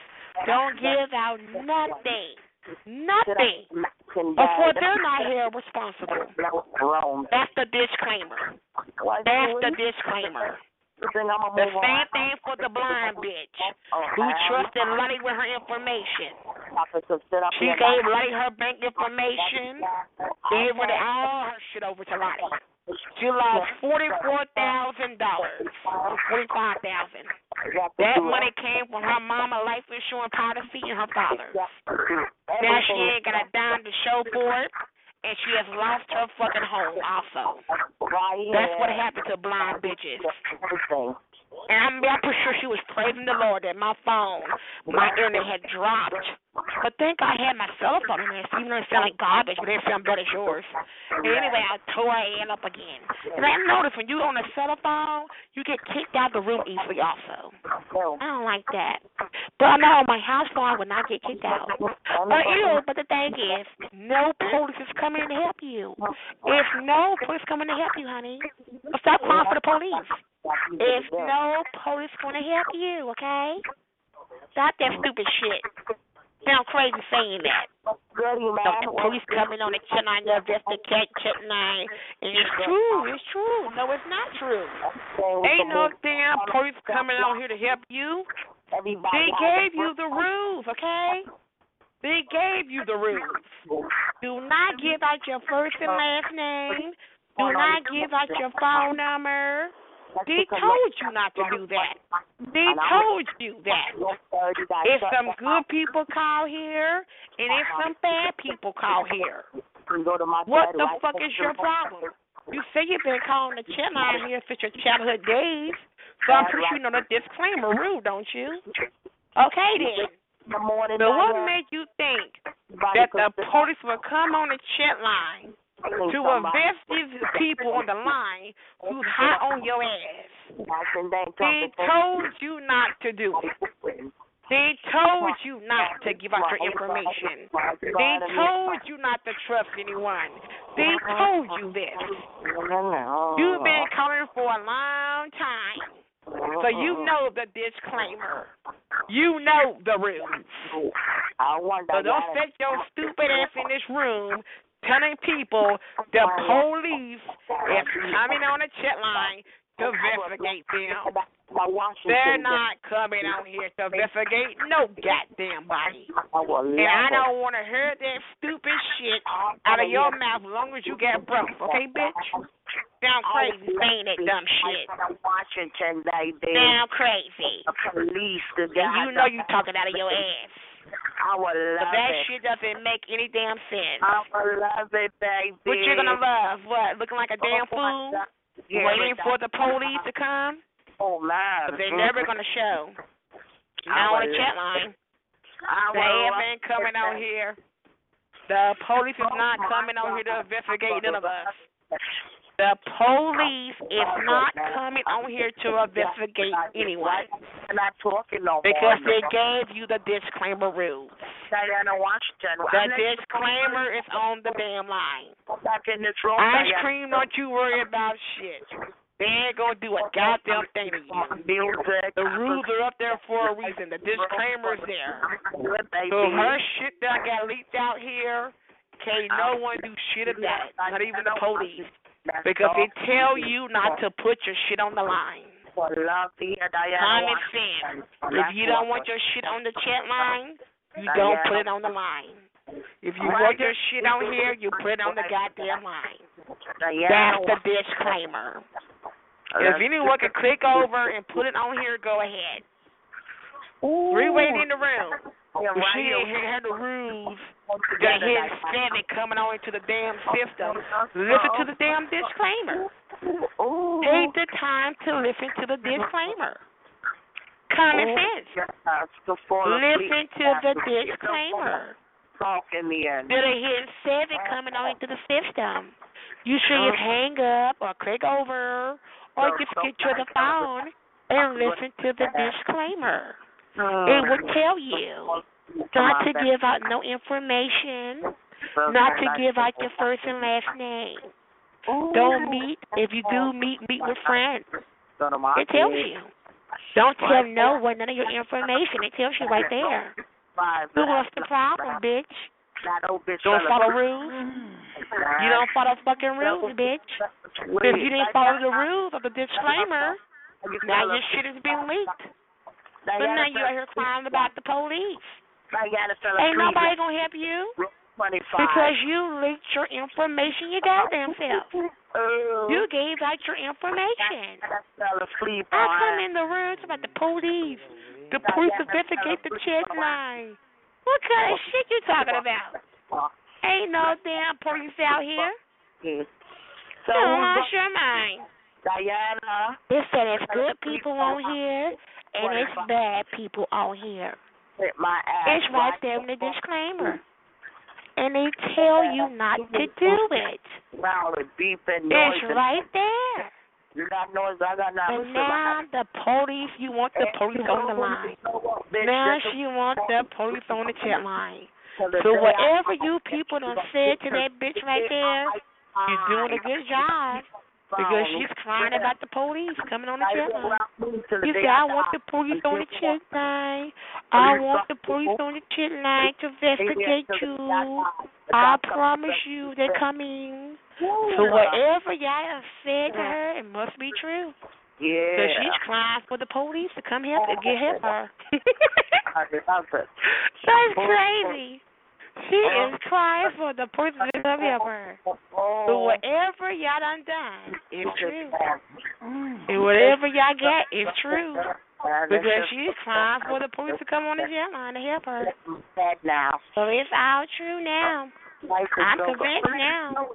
[0.45, 2.35] Don't give out nothing.
[2.87, 3.67] Nothing.
[4.13, 6.31] Before they're not held responsible.
[7.31, 8.55] That's the disclaimer.
[9.25, 10.57] That's the disclaimer.
[11.03, 13.57] The same thing for the blind bitch.
[14.15, 16.31] Who trusted Lottie with her information.
[17.59, 19.83] She gave Lottie her bank information,
[20.49, 22.49] gave her all her shit over to Lottie.
[23.19, 25.71] She lost forty four thousand dollars,
[26.27, 27.23] forty five thousand.
[27.95, 31.55] That money came from her mama life insurance policy and her father's.
[31.55, 34.71] Now she ain't got a dime to show for it,
[35.23, 37.63] and she has lost her fucking home also.
[38.51, 40.19] That's what happened to blind bitches.
[41.69, 44.43] And I'm, I'm pretty sure she was praising the Lord that my phone,
[44.87, 46.27] my internet had dropped.
[47.01, 49.17] Thank God I had my cell phone in there, so even though it sounded like
[49.17, 50.61] garbage, but it sounded better as yours.
[51.09, 53.01] And anyway, I tore her end up again.
[53.33, 55.25] And I noticed when you on a cell phone,
[55.57, 57.49] you get kicked out of the room easily also.
[58.21, 59.01] I don't like that.
[59.57, 61.73] But I know my house phone I would not get kicked out.
[61.81, 63.65] But ew, but the thing is,
[63.97, 65.97] no police is coming to help you.
[66.45, 68.37] If no police coming to help you, honey,
[69.01, 70.09] stop calling for the police.
[70.77, 73.57] If no police going to help you, okay?
[74.53, 75.61] Stop that stupid shit.
[76.43, 77.71] Sound crazy saying that.
[77.83, 81.47] The police coming on the chin line to investigate chin.
[81.47, 83.71] And it's true, it's true.
[83.75, 84.67] No, it's not true.
[85.47, 88.23] Ain't no damn police coming out here to help you.
[88.71, 91.23] They gave you the rules, okay?
[92.01, 93.87] They gave you the rules.
[94.21, 96.91] Do not give out your first and last name.
[97.37, 99.71] Do not give out your phone number.
[100.27, 101.97] They told you not to do that.
[102.53, 103.97] They told you that.
[104.85, 107.05] If some good people call here,
[107.39, 109.45] and if some bad people call here,
[110.45, 112.13] what the fuck is your problem?
[112.51, 115.73] You say you've been calling the chat line here since your childhood days,
[116.27, 118.59] so I'm pretty sure you know the disclaimer rule, don't you?
[119.33, 120.07] Okay then.
[120.99, 122.35] So what made you think
[122.93, 125.53] that the police would come on the chat line
[125.89, 130.31] to invest these people on the line who's hot on your ass?
[131.39, 134.11] They told you not to do it.
[134.49, 137.47] They told you not to give out your information.
[137.81, 140.29] They told you not to trust anyone.
[140.75, 141.97] They told you this.
[142.43, 146.03] You've been calling for a long time.
[146.27, 148.47] So you know the disclaimer.
[149.09, 150.45] You know the rules.
[151.89, 154.43] So don't set your stupid ass in this room
[154.87, 155.77] telling people
[156.11, 159.43] the police is coming on the chat line
[159.79, 161.13] to investigate them.
[162.05, 166.07] They're not coming out here to investigate no goddamn body.
[166.09, 169.21] And I don't want to hear that stupid shit
[169.65, 172.21] out of your mouth as long as you get broke, okay, bitch?
[173.01, 174.87] Sound crazy saying that dumb shit.
[175.21, 176.53] Washington, baby.
[176.55, 177.65] Sound crazy.
[177.67, 180.53] The police, the you know you talking out of your ass.
[180.89, 182.25] I would But love that it.
[182.27, 184.01] shit doesn't make any damn sense.
[184.03, 185.55] I would love it, baby.
[185.63, 186.59] What you gonna love?
[186.67, 186.99] What?
[186.99, 188.11] Looking like a oh damn fool?
[188.69, 190.61] Yeah, Waiting for the police to come?
[190.99, 191.71] Oh, man.
[191.73, 192.91] But they're never gonna show.
[193.87, 194.93] Not on the chat line.
[195.63, 197.55] I They love been coming out here.
[198.51, 201.47] The police is not oh coming out here to investigate none of us.
[202.61, 207.25] The police is not coming on here to investigate anyone
[207.69, 211.09] I'm not talking no because they gave you the disclaimer rules.
[211.49, 212.61] Diana Washington.
[212.69, 215.33] The disclaimer is on the damn line.
[215.65, 218.61] Ice cream, don't you worry about shit.
[219.17, 221.73] They ain't gonna do a goddamn thing to you.
[222.13, 223.89] The rules are up there for a reason.
[223.89, 225.25] The disclaimer's there.
[225.57, 226.09] Good baby.
[226.13, 228.53] So her shit that got leaked out here,
[229.05, 230.77] can't no one do shit about it.
[230.77, 231.89] Not even the police.
[232.43, 235.43] Because they tell you not to put your shit on the line.
[235.75, 238.05] For love, dear Diana Common sense.
[238.31, 240.55] If you don't want your shit on the chat line,
[241.01, 242.37] you don't put it on the line.
[243.01, 246.21] If you want your shit on here, you put it on the goddamn line.
[246.47, 248.63] That's the disclaimer.
[249.59, 252.63] If anyone can click over and put it on here, go ahead.
[253.81, 255.11] Three waiting in the room.
[255.59, 257.37] Yeah, But right she ain't had the rules.
[257.71, 260.77] Got hidden seven coming on into the damn system.
[261.15, 262.91] Listen to the damn disclaimer.
[263.19, 266.59] Take the time to listen to the disclaimer.
[267.73, 268.49] Common sense.
[269.25, 271.95] Listen to the disclaimer.
[272.37, 273.29] Talk in the end.
[273.29, 275.95] Did a hidden seven coming on into the system.
[276.43, 278.99] You should just hang up or click over
[279.37, 280.91] or just get to the phone
[281.29, 283.35] and listen to the disclaimer.
[283.75, 285.41] It will tell you
[285.95, 288.33] not to give out no information,
[288.91, 291.17] not to give out your first and last name.
[292.13, 292.79] Don't meet.
[292.95, 294.65] If you do meet, meet with friends.
[294.71, 296.19] It tells you.
[296.95, 299.03] Don't tell no one none of your information.
[299.03, 300.15] It tells you right there.
[300.95, 302.33] So what's the problem, bitch?
[303.43, 304.31] Don't follow rules.
[304.31, 307.09] You don't follow fucking rules, bitch.
[307.63, 310.15] If you didn't follow the rules of the disclaimer,
[310.85, 312.23] now your shit is being leaked.
[313.05, 315.27] But now you out here crying about the police.
[316.39, 317.73] Ain't nobody gonna help you
[318.13, 321.65] because you leaked your information your goddamn self.
[322.69, 324.61] You gave out your information.
[324.61, 327.81] I come in the room about the police.
[328.31, 330.53] The police investigate the chest line.
[331.03, 332.79] What kind of shit you talking about?
[333.65, 335.51] Ain't no damn police out here.
[337.07, 338.45] So So lost your mind.
[338.83, 339.79] Diana.
[339.89, 341.95] It said it's good people on here
[342.33, 344.35] and it's bad people on here.
[344.97, 345.61] My ass.
[345.61, 347.19] It's right there in the disclaimer.
[348.15, 348.45] And they
[348.75, 350.61] tell you not to do it.
[350.97, 352.55] Loud and beeping It's noise.
[352.55, 353.51] right there.
[353.95, 354.57] You got noise.
[354.61, 355.33] I got But noise.
[355.33, 358.37] now the police, you want the police on the line.
[359.05, 361.67] Now she want the police on the chat line.
[361.97, 365.45] So whatever you people done said to that bitch right there,
[366.09, 367.43] you're doing a good job.
[367.97, 370.79] Because she's crying about the police coming on the chat line.
[371.43, 373.91] You say, I want the police on the chat line.
[374.31, 378.03] I want the police on the chat line to investigate you.
[378.53, 380.77] I promise you they're coming.
[380.99, 384.53] So whatever y'all have said to her, it must be true.
[385.01, 385.37] Yeah.
[385.37, 388.29] So she's crying for the police to come help and get help her.
[390.65, 391.81] That's crazy.
[392.49, 395.19] She is crying for the police to come help her.
[395.23, 398.49] So whatever y'all done done is true.
[399.69, 401.55] And whatever y'all got is true.
[402.29, 405.45] Because she's crying for the police to come on the jail line to help her.
[406.23, 406.59] now.
[406.75, 408.29] So it's all true now.
[408.69, 410.27] I'm convinced now.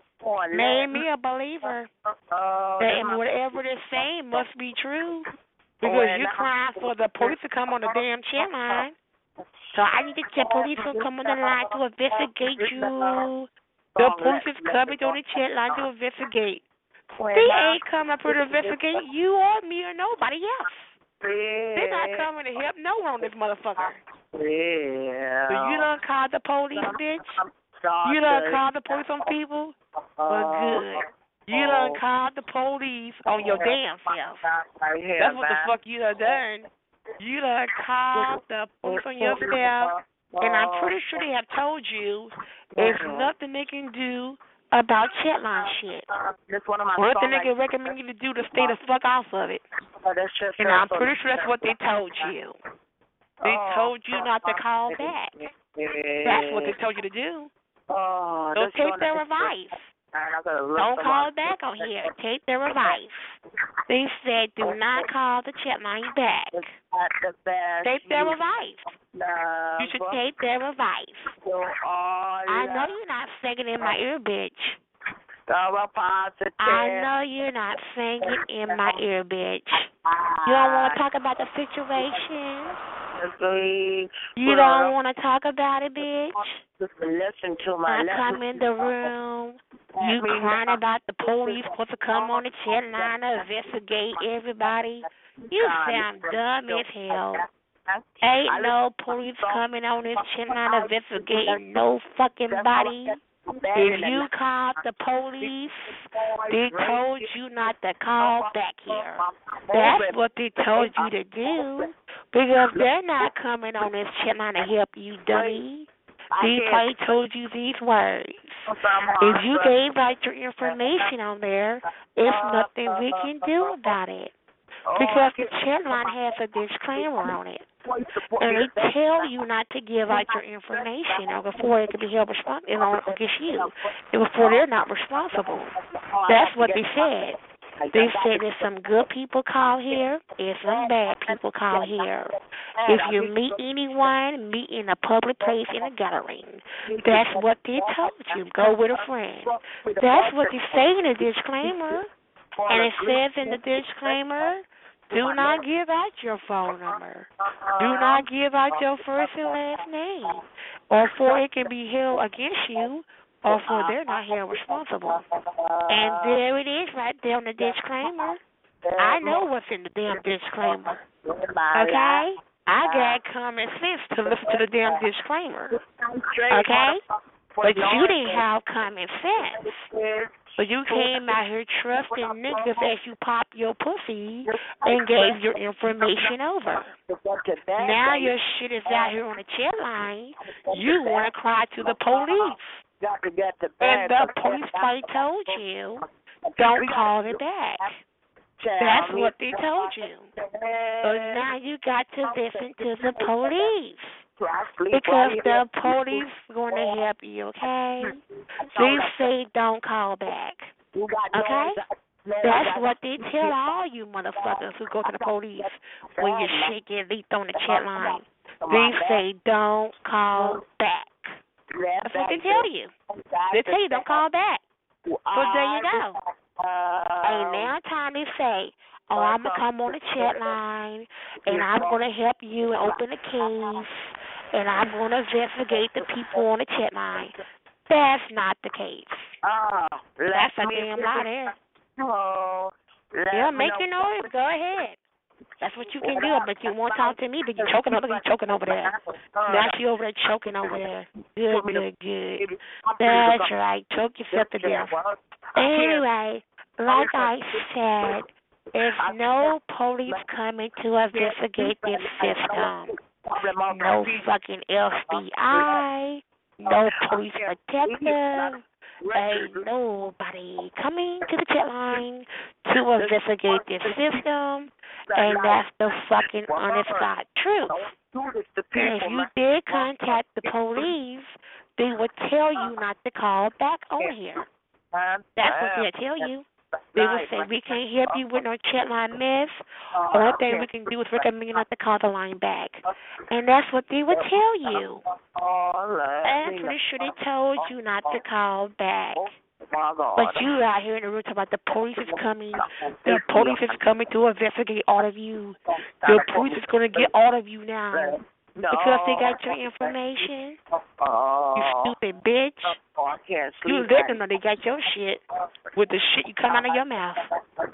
[0.55, 1.89] Made me a believer.
[2.31, 5.23] That whatever they're saying must be true.
[5.81, 8.93] Because you're crying for the police to come on the damn chat line.
[9.77, 12.81] So I need to get police to come on the line to investigate you.
[13.97, 16.63] The police is coming on the chat line to investigate.
[17.19, 20.77] They ain't coming to investigate you or me or nobody else.
[21.21, 23.91] They're not coming to help no one on this motherfucker.
[24.39, 25.49] Yeah.
[25.49, 27.27] So you done called the police, bitch?
[28.13, 29.75] You done called the police on people?
[30.19, 31.03] Well, good.
[31.49, 34.39] You done called the police on your damn self.
[34.43, 36.71] That's what the fuck you done done.
[37.21, 40.03] You done called the police on yourself,
[40.41, 42.29] and I'm pretty sure they have told you
[42.77, 44.37] there's nothing they can do
[44.73, 46.05] about chat line shit.
[46.51, 49.05] That's one of my thing they can recommend you to do to stay the fuck
[49.05, 49.63] off of it.
[50.05, 50.13] Oh,
[50.59, 52.53] And I'm pretty sure that's what they told you.
[53.43, 53.73] They Oh.
[53.75, 55.33] told you not to call back.
[55.77, 57.51] That's what they told you to do.
[57.89, 59.73] Oh, So take their advice.
[60.13, 62.05] And I gotta look Don't call back on here.
[62.23, 63.13] Take their advice.
[63.89, 66.49] They said do not call the chat line back.
[66.53, 67.85] The best.
[67.85, 68.81] Take their advice.
[69.81, 71.19] You should take their advice.
[72.49, 74.61] I know you're not singing in my ear, bitch.
[76.61, 79.65] I know you're not singing in my ear, bitch.
[80.47, 82.77] You don't want to talk about the situation.
[84.37, 86.31] You don't want to talk about it, bitch.
[86.81, 89.55] Listen to my I come in the room.
[90.01, 95.03] You crying about the police supposed to come on the chat line to investigate everybody.
[95.51, 97.37] You sound dumb as hell.
[98.23, 103.09] Ain't no police coming on this shit not investigating no fucking body.
[103.49, 105.71] If you called the police,
[106.51, 109.17] they told you not to call back here.
[109.73, 111.85] That's what they told you to do.
[112.33, 114.07] Because they're not coming on this
[114.37, 115.87] line to help you, dummy.
[116.43, 118.29] They probably told you these words.
[118.69, 121.81] If you gave out your information on there,
[122.17, 124.33] it's nothing we can do about it.
[124.99, 127.63] Because the chat line has a disclaimer on it.
[128.41, 132.13] And they tell you not to give out your information or before it can be
[132.13, 133.71] held responsible against you.
[134.13, 135.65] And before they're not responsible.
[136.29, 137.41] That's what they said.
[137.95, 142.27] They said there's some good people call here and some bad people call here.
[142.89, 146.61] If you meet anyone, meet in a public place in a gathering.
[147.05, 148.47] That's what they told you.
[148.55, 149.45] Go with a friend.
[149.85, 152.03] That's what they say in the disclaimer.
[152.59, 154.63] And it says in the disclaimer,
[155.11, 157.29] do not give out your phone number.
[157.81, 160.43] Do not give out your first and last name,
[160.91, 163.03] or for it can be held against you,
[163.45, 165.23] or for they're not held responsible.
[165.89, 168.37] And there it is, right there on the disclaimer.
[168.99, 170.99] I know what's in the damn disclaimer.
[171.27, 172.35] Okay?
[172.67, 175.71] I got common sense to listen to the damn disclaimer.
[175.73, 176.93] Okay?
[177.57, 179.75] But you didn't have common sense.
[180.57, 184.45] But you came out here trusting niggas as you pop your pussy
[184.83, 186.85] and gave your information over.
[187.69, 190.33] Now your shit is out here on the chat line.
[190.77, 192.59] You want to cry to the police.
[193.81, 196.01] And the police probably told you,
[196.59, 197.79] don't call it back.
[198.65, 200.17] That's what they told you.
[200.35, 203.97] But now you got to listen to the police.
[204.39, 208.03] Because the police going to help you, okay?
[208.79, 210.55] They say don't call back.
[210.97, 211.69] Okay?
[212.27, 215.63] That's what they tell all you motherfuckers who go to the police
[216.19, 218.21] when your shit get leaked on the chat line.
[218.71, 221.07] They say don't call back.
[221.73, 222.89] That's what they tell you.
[223.53, 224.61] They tell you don't call back.
[225.05, 226.15] So there you go.
[226.61, 228.73] And now time they say,
[229.11, 231.07] oh, I'm going to come on the chat line
[231.47, 233.87] and I'm going to help you open the case
[234.53, 237.31] and I'm going to investigate the people on the chat line.
[237.89, 239.07] That's not the case.
[239.45, 239.87] Oh,
[240.19, 241.55] That's a damn lie there.
[242.01, 242.71] Oh,
[243.15, 244.29] Yeah, make your noise.
[244.33, 244.98] Go ahead.
[245.61, 246.39] That's what you can do.
[246.47, 247.43] But you won't talk to me.
[247.45, 248.07] But you're choking over.
[248.07, 248.93] You're choking over there.
[249.35, 251.07] Now you over there choking over there.
[251.37, 252.59] Good, good, good.
[252.99, 253.85] That's right.
[253.95, 254.89] Choke yourself to death.
[255.57, 256.45] Anyway,
[256.79, 257.39] like I
[257.75, 258.23] said,
[258.73, 262.97] there's no police coming to investigate this system.
[263.77, 266.23] No fucking FBI.
[266.61, 268.63] No police protective.
[269.15, 272.25] Ain't nobody coming to the chat line
[272.75, 274.71] to investigate this system.
[275.17, 277.71] And that's the fucking honest God truth.
[278.15, 281.25] And if you did contact the police,
[281.79, 284.45] they would tell you not to call back on here.
[284.93, 286.45] That's what they'll tell you.
[286.95, 289.49] They will say, we can't help you with no chat line mess.
[290.15, 292.71] Only thing we can do is recommend you not to call the line back.
[293.31, 295.01] And that's what they would tell you.
[295.41, 299.17] I'm pretty sure they told you not to call back.
[299.71, 302.53] But you out here in the room talking about the police is coming.
[303.05, 305.55] The police is coming to investigate all of you.
[306.07, 308.19] The police is going to get all of you now.
[308.59, 310.59] Because they got your information.
[311.55, 312.59] You stupid bitch.
[313.65, 315.23] You let them know they got your shit
[315.77, 317.17] with the shit you come out of your mouth.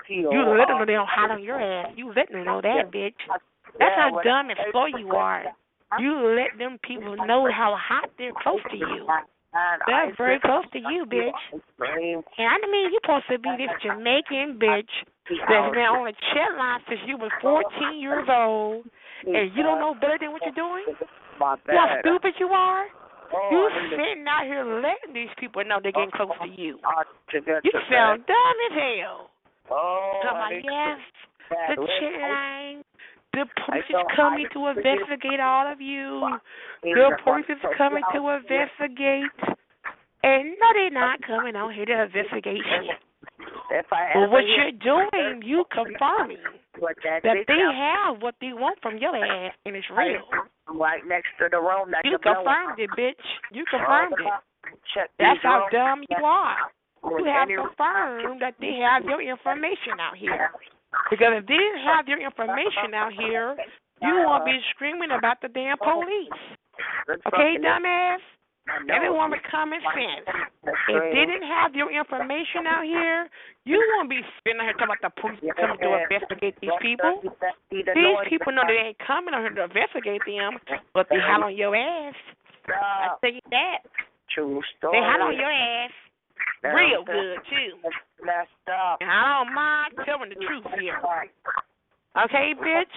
[0.09, 1.93] You let them know they don't hide on your ass.
[1.97, 3.17] You let them know that, bitch.
[3.79, 5.45] That's how dumb and slow you are.
[5.99, 9.07] You let them people know how hot they're close to you.
[9.87, 11.33] They're very close to you, bitch.
[11.81, 14.91] And I mean, you're supposed to be this Jamaican bitch
[15.49, 18.85] that's been on a chat line since you was 14 years old,
[19.27, 20.85] and you don't know better than what you're doing?
[21.39, 21.57] How
[22.01, 22.87] stupid you are?
[23.51, 26.79] You sitting out here letting these people know they're getting close to you.
[27.33, 29.31] You sound dumb as hell.
[29.69, 31.01] Come on, yes,
[31.51, 32.85] the chat line.
[33.33, 36.23] The police is coming to investigate all of you.
[36.83, 39.35] The police is coming to investigate.
[40.23, 42.63] And no, they're not coming out here to investigate
[43.69, 43.87] shit.
[43.91, 46.39] But what you're doing, you confirming
[46.81, 50.25] that they have what they want from your ass, and it's real.
[50.69, 53.25] Right next to the room that You confirmed it, bitch.
[53.53, 55.09] You confirmed it.
[55.19, 56.57] That's how dumb you are.
[57.05, 60.51] You have confirmed that they have your information out here.
[61.11, 63.57] Because if they didn't have your information out here,
[64.01, 66.41] you won't be screaming about the damn police.
[67.29, 68.25] Okay, dumbass?
[68.89, 70.25] Everyone with common sense.
[70.65, 73.29] If they didn't have your information out here,
[73.65, 77.21] you won't be sitting here talking about the police coming to investigate these people.
[77.71, 77.85] These
[78.29, 80.57] people know they ain't coming out here to investigate them,
[80.93, 82.17] but they hot on your ass.
[82.69, 83.85] I tell you that.
[84.33, 84.99] True story.
[84.99, 85.93] They hot on your ass
[86.73, 87.77] real good too.
[88.25, 88.97] Messed up.
[89.01, 90.97] And I don't mind telling the truth here.
[92.17, 92.97] Okay, bitch?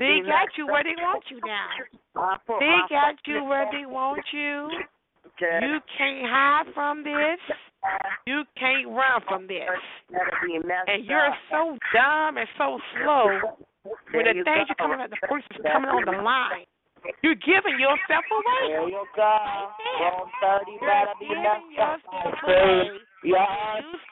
[0.00, 1.68] They got you where they want you now.
[2.14, 4.68] They got you where won't you.
[5.40, 7.40] You can't hide from this.
[8.26, 9.64] You can't run from this.
[10.86, 13.56] And you're uh, so dumb and so slow
[14.12, 16.68] when the things you're coming at the police is coming on the line.
[17.22, 18.68] You're giving yourself away.
[18.68, 19.38] There you go.
[20.04, 22.00] Wrong 30 better be messed up.
[23.22, 23.44] Yeah,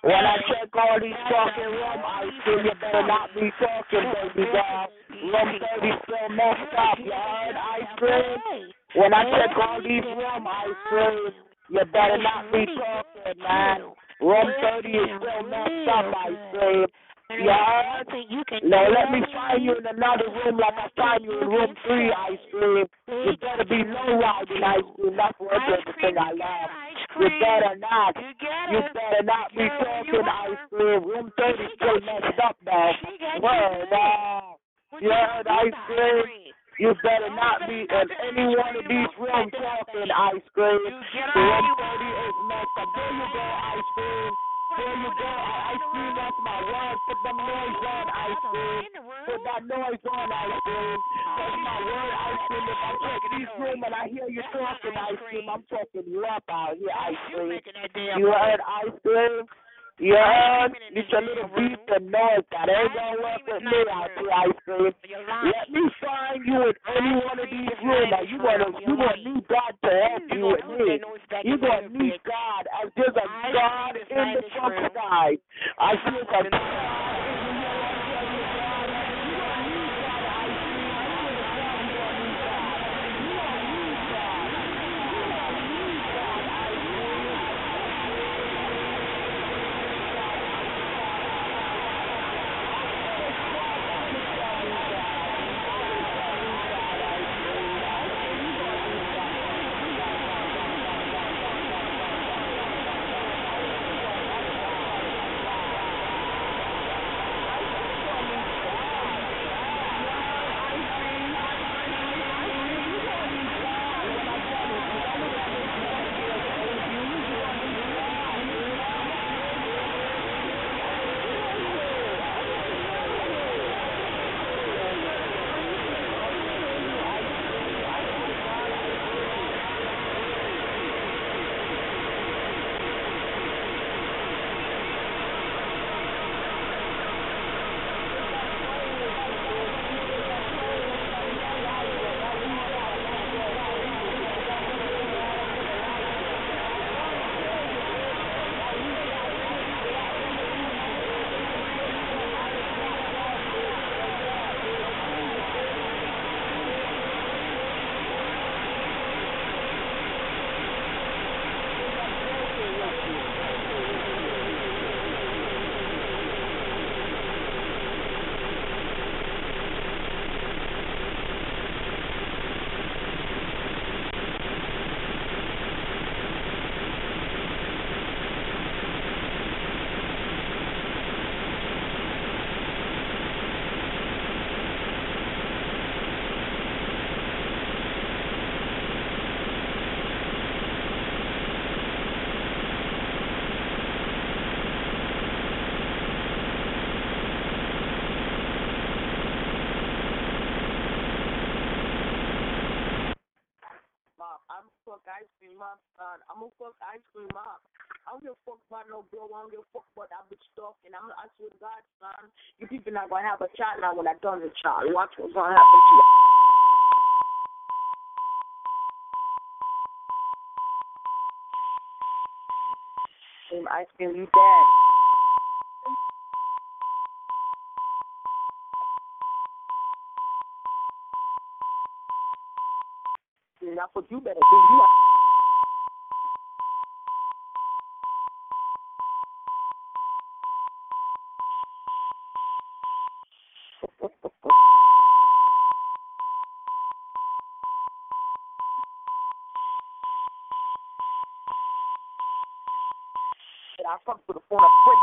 [0.02, 4.04] when I check all these fucking rum I cream, you better not be talking,
[4.36, 4.84] baby girl.
[5.32, 5.48] Rum
[5.80, 8.68] 30 still messed up, you heard ice cream?
[8.96, 11.32] When I check all these rum ice cream,
[11.70, 13.80] you better not be talking, man.
[14.20, 16.86] Rum 30 is still messed up ice cream.
[17.30, 18.00] Yeah.
[18.64, 22.08] Now let me find you in another room like I find you in room three,
[22.08, 22.88] ice cream.
[23.04, 25.12] You better be low riding ice cream.
[25.12, 25.60] That's one
[26.00, 26.70] thing I love.
[27.20, 28.16] You better not.
[28.16, 31.04] You better not be talking ice cream.
[31.04, 32.92] Room 30 still messed up now.
[33.44, 34.60] Word up.
[34.96, 36.24] You heard ice cream?
[36.80, 40.80] You better not be in any one of these rooms talking ice cream.
[40.80, 42.88] Room 30 is messed up.
[42.96, 44.47] There you go, ice cream.
[44.78, 46.12] There you go, ice cream.
[46.14, 46.96] That's my word.
[47.10, 48.82] Put the noise on, ice cream.
[49.26, 50.98] Put that noise on, ice cream.
[51.34, 52.66] That's my word, ice cream.
[52.70, 56.22] If I check these room and I hear you talking ice cream, I'm talking you
[56.24, 57.58] up out here, ice cream.
[58.22, 59.50] You heard ice cream?
[59.98, 60.70] Heard?
[60.94, 62.46] It's a little beef and noise.
[62.54, 64.94] That ain't gonna work with me out here, ice cream.
[64.94, 68.10] Let me find you in any one of these rooms.
[68.10, 71.02] Now, you wanna, you gonna need God to help you with me.
[71.44, 72.62] You gonna need God.
[72.78, 75.34] As there's a God in the fucking sky.
[75.78, 77.37] I see a
[206.98, 207.62] ice cream up.
[208.06, 209.30] I don't give a fuck about no girl.
[209.30, 210.90] I don't give a fuck about that bitch talking.
[210.90, 212.26] I'm, I swear to God, son.
[212.58, 214.90] You people not gonna have a child now when I done the child.
[214.90, 216.02] Watch what's gonna happen to you.
[223.46, 224.66] Cream ice cream, you dead.
[233.62, 234.58] And that's what you better do.
[234.70, 234.82] You
[253.88, 254.98] I fuck with the phone up quick.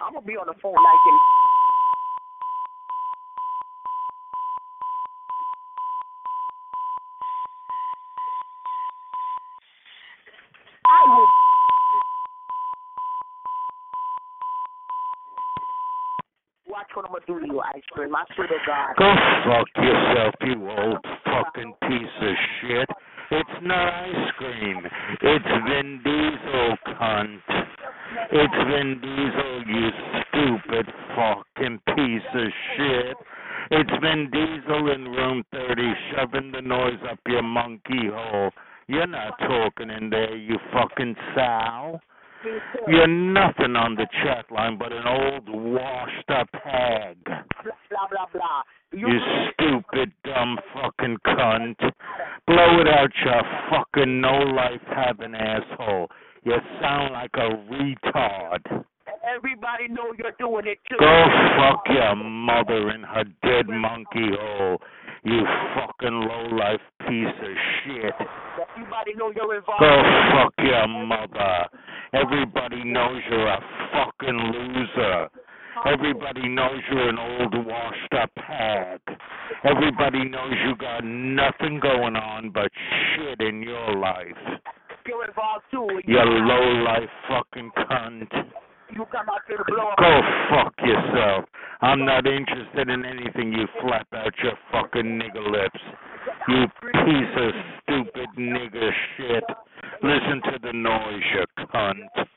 [0.00, 1.18] I'm gonna be on the phone like in
[16.68, 18.14] Watch what I'm gonna do to you, ice cream.
[18.14, 18.94] I swear to God.
[18.98, 19.14] Go
[19.50, 22.88] fuck yourself, you old fucking piece of shit.
[23.32, 24.86] It's not ice cream.
[25.22, 27.67] It's Vin Diesel, cunt.
[28.30, 29.90] It's Vin Diesel, you
[30.28, 33.16] stupid fucking piece of shit.
[33.70, 38.50] It's Vin Diesel in room 30 shoving the noise up your monkey hole.
[38.86, 42.00] You're not talking in there, you fucking sow.
[42.86, 47.16] You're nothing on the chat line but an old washed up hag.
[47.24, 48.62] Blah blah blah.
[48.92, 49.08] You
[49.52, 51.76] stupid dumb fucking cunt.
[52.46, 56.08] Blow it out your fucking no life having asshole.
[56.48, 58.84] You sound like a retard.
[59.36, 60.96] Everybody know you're doing it too.
[60.98, 61.24] Go
[61.58, 64.78] fuck your mother and her dead monkey hole.
[65.24, 65.44] You
[65.74, 67.54] fucking low life piece of
[67.84, 68.14] shit.
[68.72, 69.78] Everybody know you're involved.
[69.78, 70.02] Go
[70.32, 71.68] fuck your mother.
[72.14, 73.60] Everybody knows you're a
[73.92, 75.28] fucking loser.
[75.84, 79.00] Everybody knows you're an old washed up hag.
[79.64, 82.70] Everybody knows you got nothing going on but
[83.14, 84.58] shit in your life.
[85.08, 85.88] You're involved too.
[86.06, 88.28] You low life fucking cunt.
[88.92, 89.98] You come out here to blow up.
[89.98, 90.20] Go
[90.50, 91.46] fuck yourself.
[91.80, 95.80] I'm not interested in anything you flap out your fucking nigger lips.
[96.48, 97.52] You piece of
[97.82, 99.44] stupid nigger shit.
[100.02, 102.28] Listen to the noise, you cunt.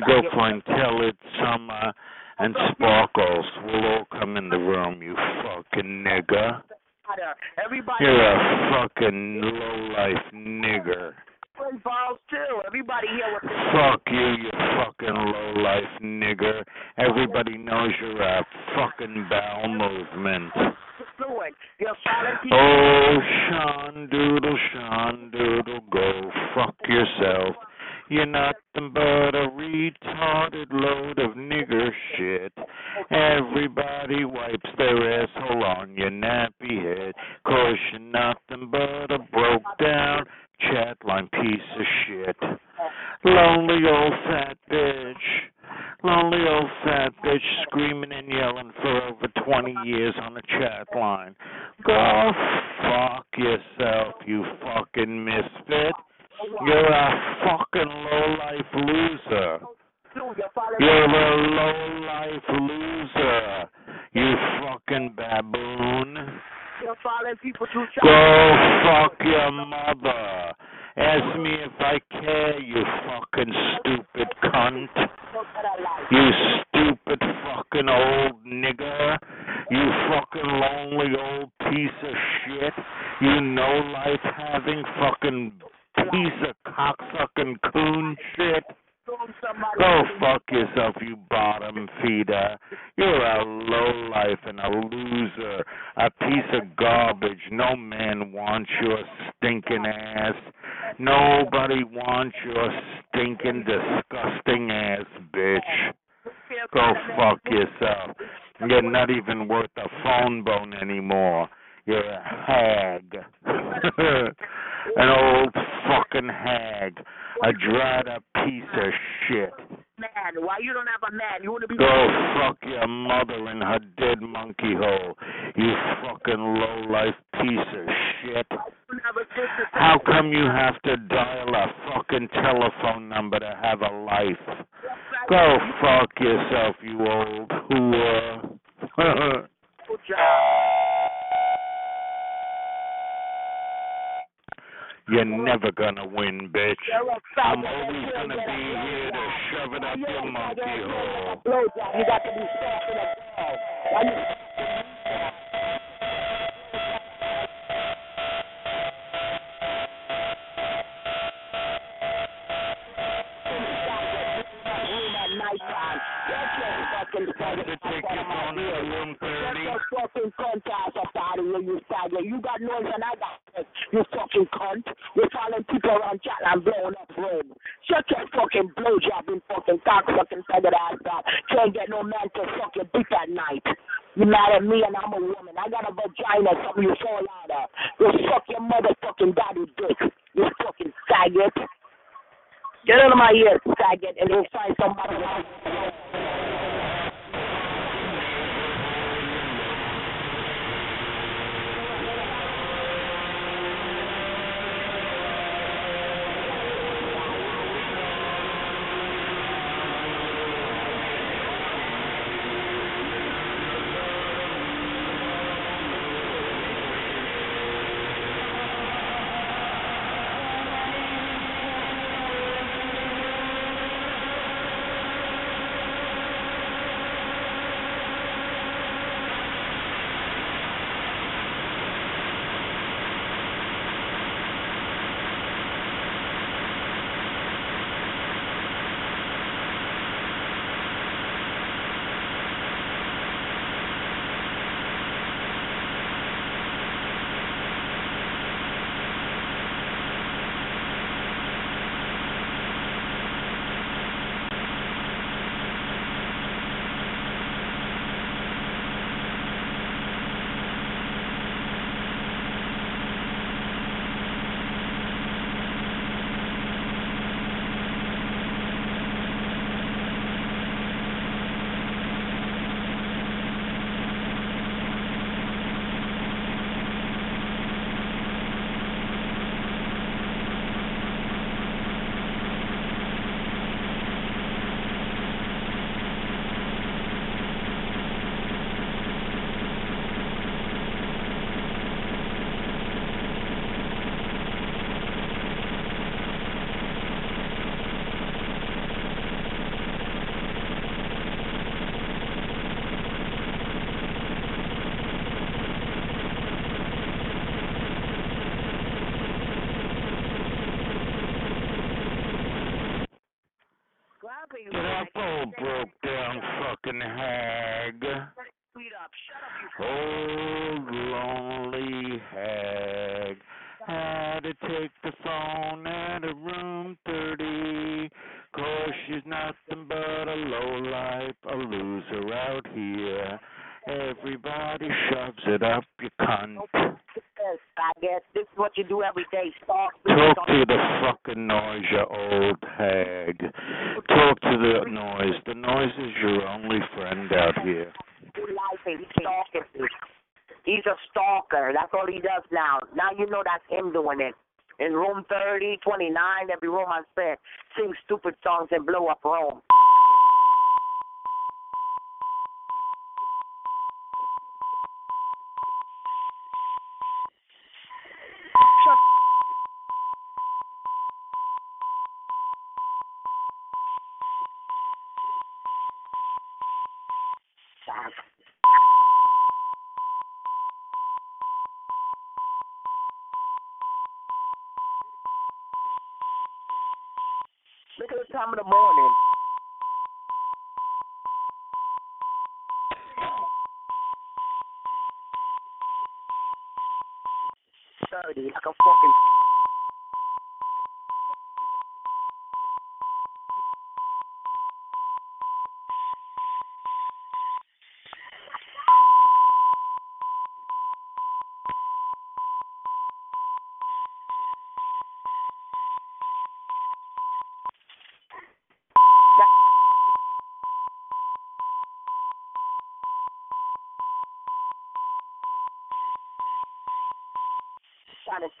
[0.00, 0.24] Get arrested.
[0.24, 1.92] Let me go find Tell It Summer uh,
[2.38, 3.46] and Sparkles.
[3.64, 6.62] We'll all come in the room, you fucking nigger.
[7.64, 11.12] Everybody You're a fucking low life nigger.
[11.72, 12.60] involved too.
[12.66, 16.62] Everybody here with Fuck you, you fucking low life nigger.
[16.98, 18.44] Everybody knows you're a
[18.76, 20.52] fucking bowel movement.
[21.18, 21.52] doing.
[21.80, 22.58] You're silent people.
[22.58, 23.18] Oh,
[23.48, 27.56] Sean Doodle, Sean Doodle, go fuck yourself.
[28.10, 28.52] You're a
[29.68, 32.52] retarded load of nigger shit.
[33.10, 34.57] Everybody wipes
[167.58, 169.66] got the tickets on the room thirty.
[169.66, 172.22] Get fucking cunt ass up out of here, you faggot.
[172.22, 173.66] You got noise and I got noise.
[173.90, 174.86] You fucking cunt.
[175.18, 177.50] We're following people around chat and blowing up room.
[177.90, 181.26] Shut your fucking blowjob and fucking cock fucking faggot ass up.
[181.50, 183.64] Can't get no man to fucking beat dick at night.
[184.16, 185.54] You mad at me and I'm a woman.
[185.56, 187.70] I got a vagina, something you fall out of.
[188.00, 189.98] You fuck your motherfucking daddy dick.
[190.34, 191.54] You fucking faggot.
[192.86, 196.07] Get out of my ear, faggot, and go find somebody else.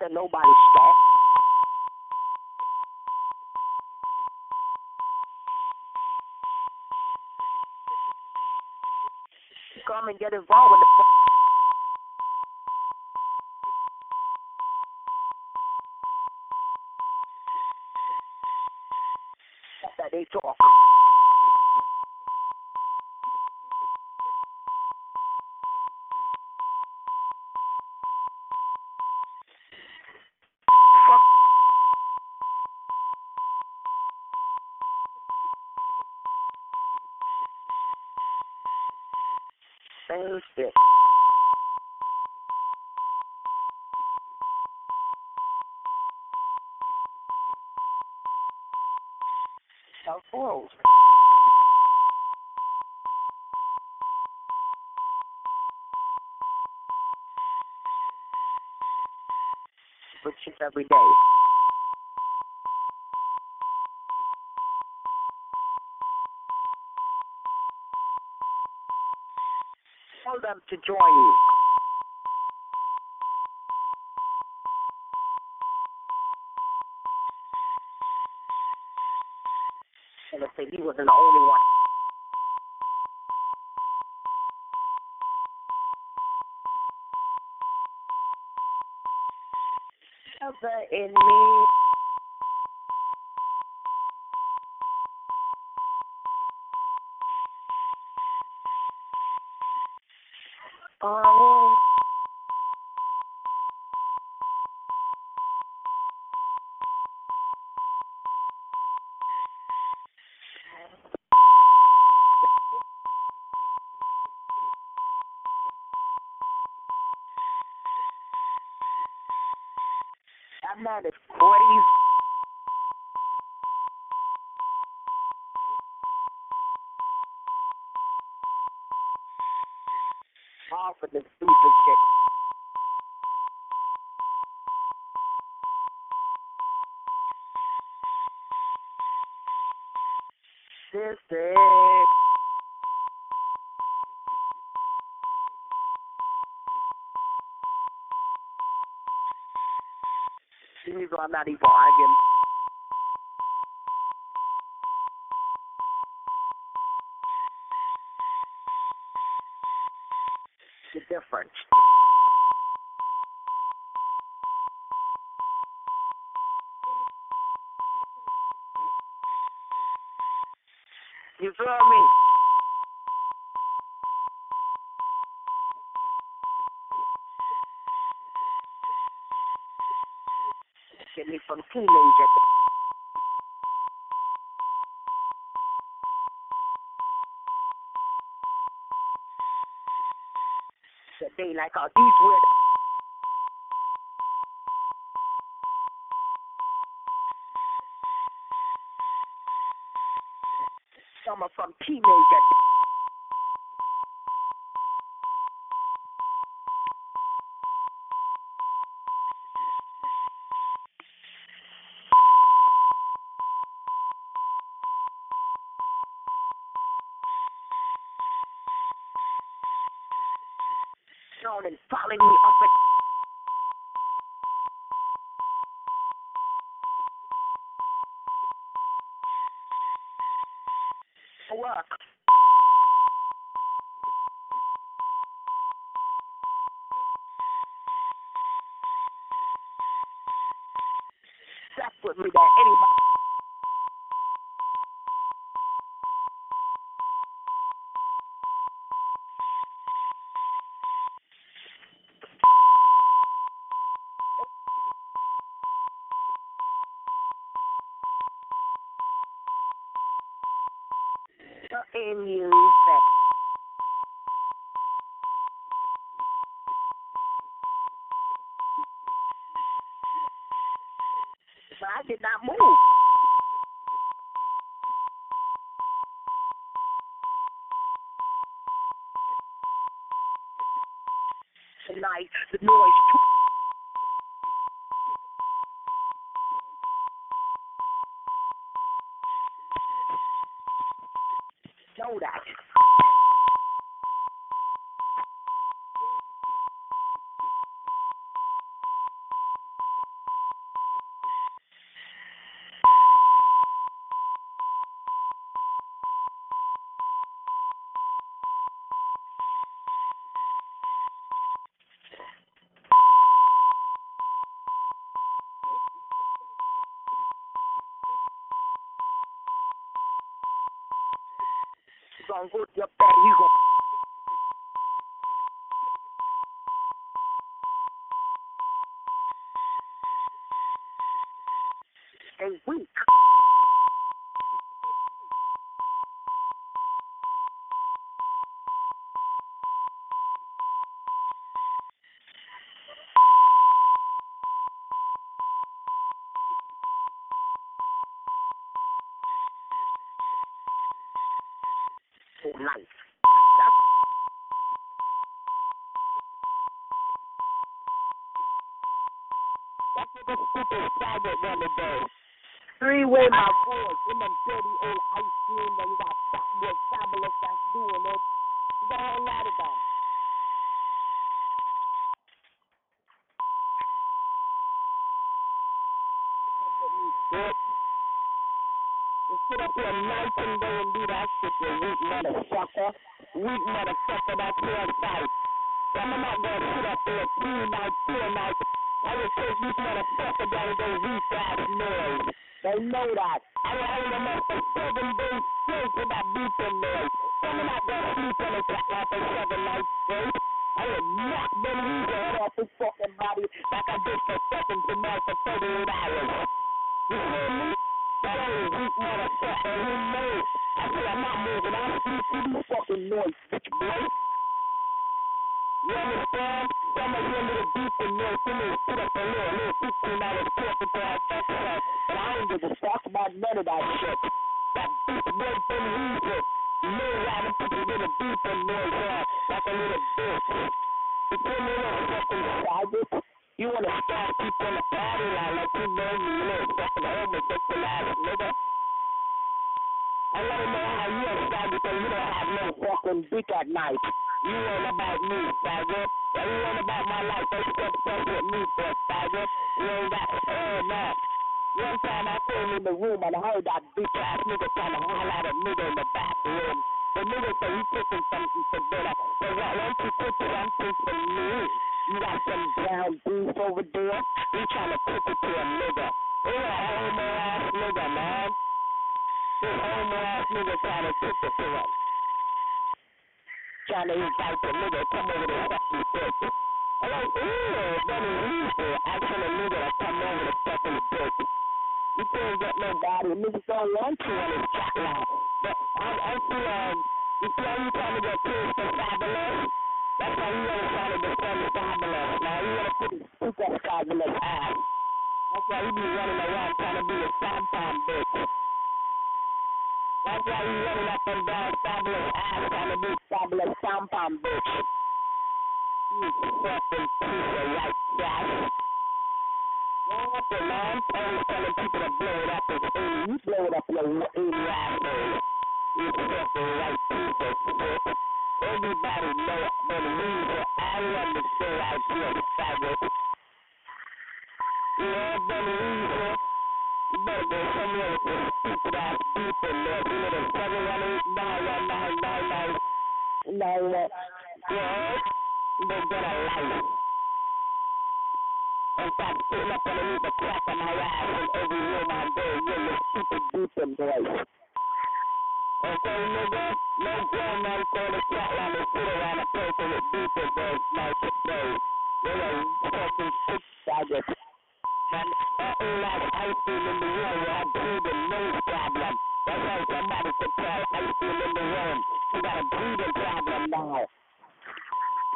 [0.08, 0.94] To nobody stop.
[9.86, 10.86] Come and get involved in the
[19.98, 20.56] that they talk.
[40.08, 40.72] Same shit.
[60.24, 60.88] But shit every day.
[70.24, 71.34] Tell them to join you.
[80.30, 81.60] And if he wasn't the only one.
[90.42, 91.66] Ever in me.
[101.00, 101.74] Oh.
[120.68, 121.82] That man is crazy.
[130.70, 131.98] All for the stupid shit.
[140.92, 141.18] This
[151.20, 151.60] I'm not even.
[160.94, 161.50] The difference.
[171.40, 172.02] You feel me?
[181.16, 181.88] Get me from teenager.
[191.36, 192.57] They like all these weird.
[201.68, 202.02] Some teenager.
[221.42, 222.70] Down and following me up and
[231.58, 231.86] work.
[241.76, 242.98] That's with me that anybody.
[261.94, 262.50] in you,
[262.86, 263.18] fat.
[271.80, 272.78] But I did not move.
[281.86, 283.28] Tonight, the noise.
[291.98, 292.40] Know that.
[322.28, 323.46] Gonna go to your bed, you go.
[332.36, 332.88] Stay weak.
[352.42, 352.94] For life.
[359.96, 361.92] That's what the stupid faggot wanna do.
[362.80, 366.74] Three way my boys in them dirty old ice cream that you got fat boy
[366.92, 368.20] fabulous that's doing it.
[368.82, 369.54] You got a whole lot of.
[377.32, 377.67] Bitch.
[379.48, 382.92] Sit up here night and day and do that shit, you weak motherfucker.
[383.32, 385.32] Weak motherfucker, that's your fight.
[385.96, 388.60] I'm not gonna sit up there two nights, two nights.
[389.08, 392.28] I will take this motherfucker down and go weak ass noise.
[392.60, 393.40] They know that.
[393.64, 397.14] I will hold them up for seven days straight with that beeping noise.
[397.48, 400.36] I'm not gonna sleep on the flat for seven nights straight.
[400.76, 404.84] I will knock the loser head off his fucking body like I did for seconds
[404.92, 406.48] tonight for 38 hours.
[407.08, 407.77] You me?
[408.28, 410.48] Old weak motherfucker, who knows?
[410.76, 411.74] I said I'm not moving.
[411.74, 414.00] I'll sleep through the fucking noise, bitch boy.
[415.88, 416.68] You understand?
[416.92, 420.48] Some of you little deep in of you sit up a little, little 15 hours
[420.60, 424.18] talking to our exercise, but I don't give a fuck about none of that shit.
[424.76, 426.44] That beat boy from music.
[426.84, 430.48] You know why them people little deep in there, yeah, like a little bitch.
[431.32, 433.17] You feel me, little fucking faggot?
[433.58, 437.82] You wanna start people in the party line like you know you little fucking homosexual
[437.90, 438.50] ass nigga.
[440.30, 443.98] I wanna know how you faggot and you don't have no fucking dick at night.
[444.46, 446.06] You ain't about me, faggot.
[446.06, 447.50] You ain't about my life.
[447.50, 449.50] They step stuff with me for faggot.
[449.50, 451.02] You ain't got oh no.
[451.82, 454.94] One time I came in the room and I heard that bitch ass nigga trying
[454.94, 456.78] to holler at a nigga in the bathroom.
[457.10, 459.14] The nigga said he cooking something for dinner.
[459.42, 461.87] So why don't you cook something for me?
[462.08, 464.20] You got some brown beef over there.
[464.56, 466.08] You trying to cook it to a nigga.
[466.48, 468.48] You a homo ass nigga, man.
[469.60, 471.88] This homo ass nigga trying to cook it to him.
[473.88, 476.40] Trying to invite the nigga come over to fuck you bitch.
[477.04, 477.52] I'm like, ew,
[478.08, 478.96] that is evil.
[479.04, 481.38] Asking a nigga to come over to fuck his bitch.
[482.16, 483.28] You can't get nobody.
[483.36, 485.24] Niggas don't want you on this chat line.
[485.60, 486.96] But I, I see, um,
[487.42, 489.87] you how you trying to get pissed for fabulous?
[490.18, 492.30] That's why you want to try to defend fabulous.
[492.42, 494.76] Now you want to put his super fabulous ass.
[495.54, 498.34] That's why you be running around trying to be a tampon bitch.
[500.26, 504.70] That's why you running up and down fabulous ass trying to be fabulous tampon bitch.
[506.10, 506.30] You
[506.66, 508.70] fucking piece of white trash.
[510.10, 513.30] Wrong up your man, always telling people to blow it up 80.
[513.30, 515.40] You blow it up your 80 asshole.
[515.94, 518.27] You fucking white piece of shit.
[518.68, 520.64] Everybody know but loser.
[520.78, 523.00] I understand I feel faggot.
[525.00, 526.38] Yeah, but.
[527.10, 530.04] You better go somewhere with this stupid ass in there.
[530.04, 532.78] You know the 718 919
[534.70, 535.16] Yeah?
[535.80, 536.84] You better get a life.
[538.98, 542.44] And stop sitting up underneath the crack of my ass in every room I go.
[542.60, 544.67] You're the stupid beeping voice.
[545.78, 546.74] Okay, nigga?
[546.98, 550.86] No grown man call the chat line and sit around a person with beeping voice
[550.90, 551.70] like today.
[552.24, 554.26] You're a fucking sick faggot.
[554.26, 557.62] And that old ass ice cream in the room I
[558.02, 559.14] the nose problem.
[559.46, 561.98] That's right, somebody could tell ice cream in the room.
[562.34, 564.02] She got a breathing problem now.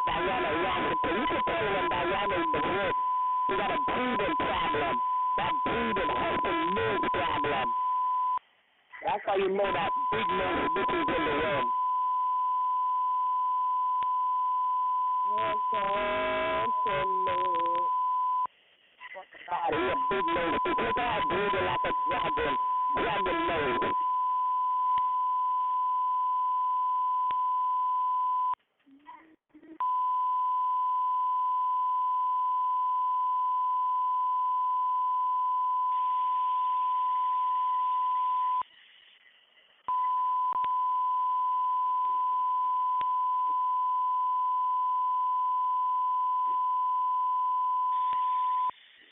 [0.06, 1.14] Diana Washington.
[1.22, 2.94] You can tell when Diana in the room.
[3.46, 4.94] She got a breathing problem.
[5.38, 7.66] That breathing helping nose problem.
[9.04, 11.72] That's how you know that big bitch is in the room.
[19.50, 20.60] God, he a big nose.
[20.66, 22.54] Look at her breathing like a dragon.
[22.96, 23.94] Dragon nose.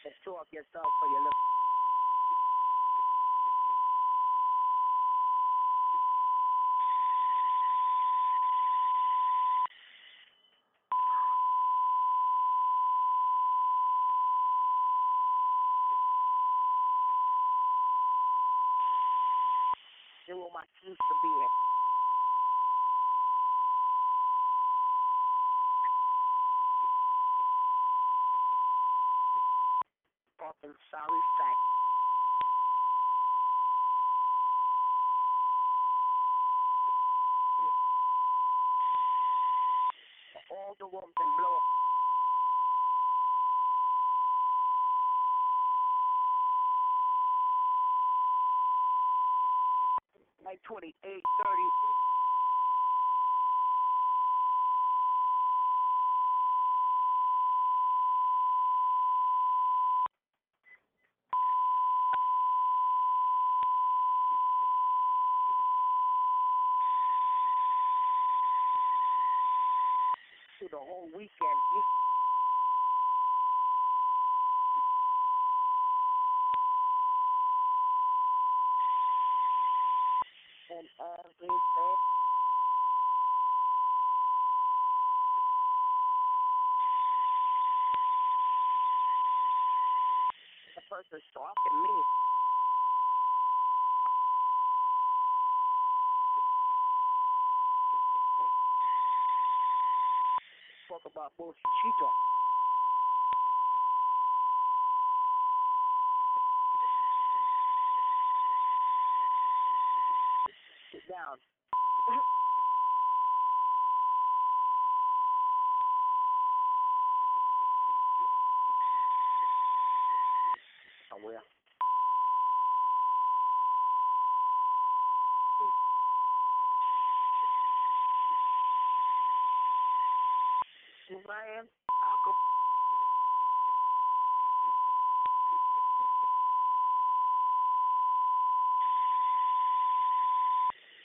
[0.05, 1.39] Just talk yourself for you look.
[20.61, 21.53] I used to be in.
[30.41, 31.63] Fucking sorry fact.
[40.53, 40.87] All the
[41.21, 41.60] and blow
[50.51, 51.23] Like 28, 30.
[70.61, 71.61] To the whole weekend.
[71.75, 71.85] You-
[80.79, 81.97] And everything.
[90.91, 92.03] The person's stalking me.
[100.89, 102.15] Talk about bullshit she talk.
[110.91, 111.39] Sit down.
[121.11, 121.43] Somewhere.
[131.29, 132.35] Man, I could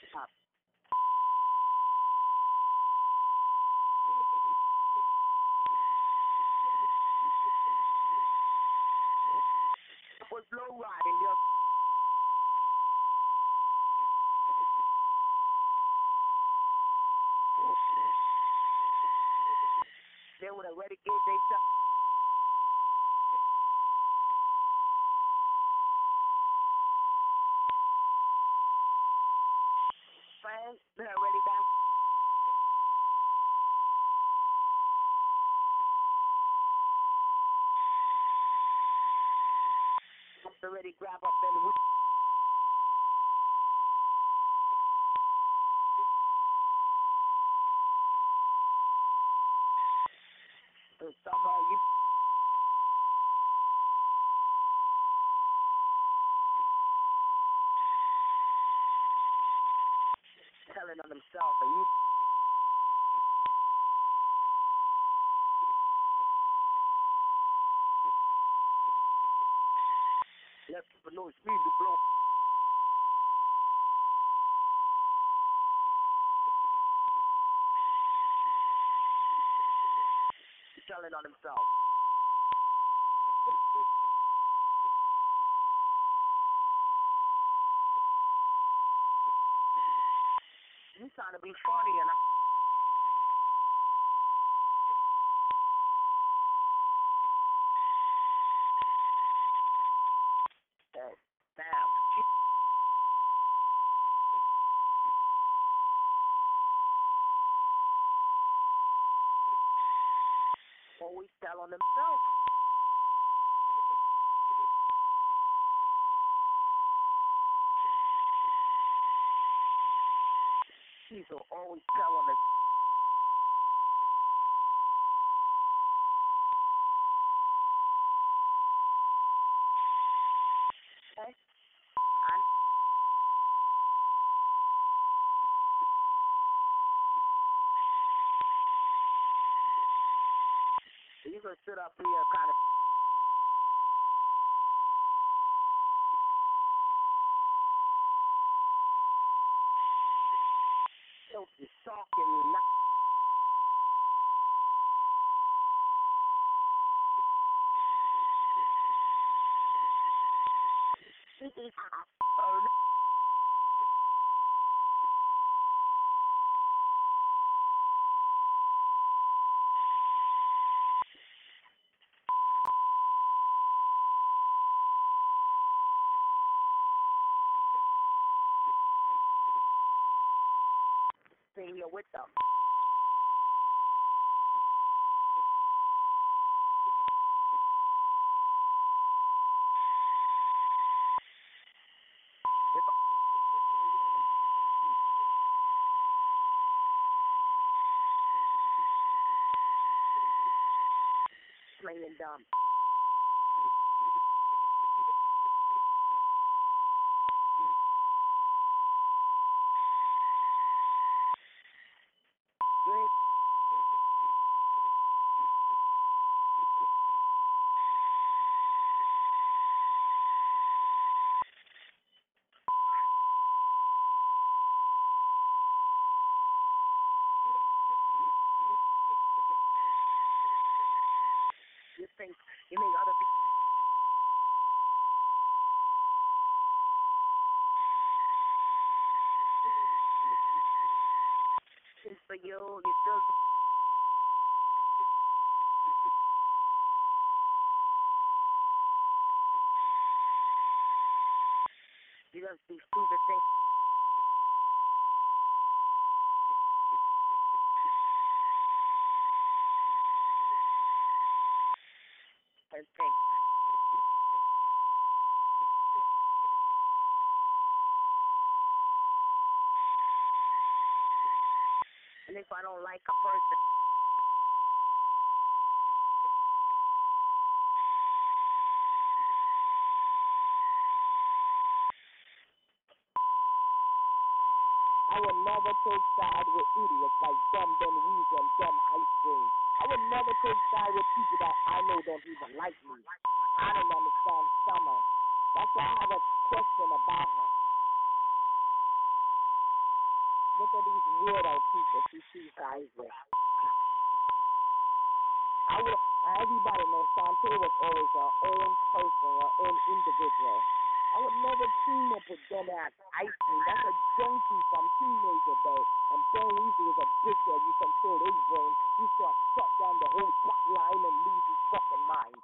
[0.08, 0.30] Stop.
[10.32, 11.45] was low riding
[20.56, 21.64] would have already gave they stuff.
[30.40, 31.64] Fans, they already got
[40.66, 41.70] already grab up and we
[50.98, 51.78] So somehow you
[60.74, 61.84] telling on himself and you
[71.14, 71.94] know it's me to blow
[80.86, 81.66] telling on himself.
[90.98, 92.16] You trying to be funny and I
[100.96, 101.12] Hey,
[101.58, 101.90] damn.
[111.60, 112.20] On himself.
[121.10, 122.40] He's always telling us
[131.18, 131.32] Okay.
[132.24, 132.36] I
[141.46, 142.56] you can sit up here kind of
[151.30, 152.42] filthy talking me.
[152.50, 152.66] Not
[161.38, 162.15] This is
[181.82, 182.28] uh, thing with them.
[201.82, 202.42] Plain and dumb.
[212.86, 213.10] Drink.
[231.98, 232.36] You think
[232.70, 233.32] you make other people
[242.36, 242.82] It's for you,
[252.34, 253.42] you do stupid things.
[262.76, 263.14] And think.
[272.28, 273.58] And if I don't like a person,
[285.10, 289.46] I would never take side with idiots like dumb Ben Weezer and dumb ice cream.
[289.82, 293.02] I would never take side with people that I know don't even like me.
[293.58, 294.98] I don't understand Summer.
[295.58, 297.45] That's why I have a question about her.
[300.66, 303.06] Look at these weirdo people she sees guys with.
[305.70, 305.94] I would,
[306.42, 310.58] everybody knows Shantae was always her own person, her own individual.
[311.14, 313.62] I would never team up with dumb ass ice cream.
[313.62, 315.82] That's a junkie from teenager day.
[316.10, 317.62] And Ben Weezy is a dickhead.
[317.62, 318.72] You control his brain.
[318.98, 322.42] He starts shut down the whole plot line and lose his fucking mind.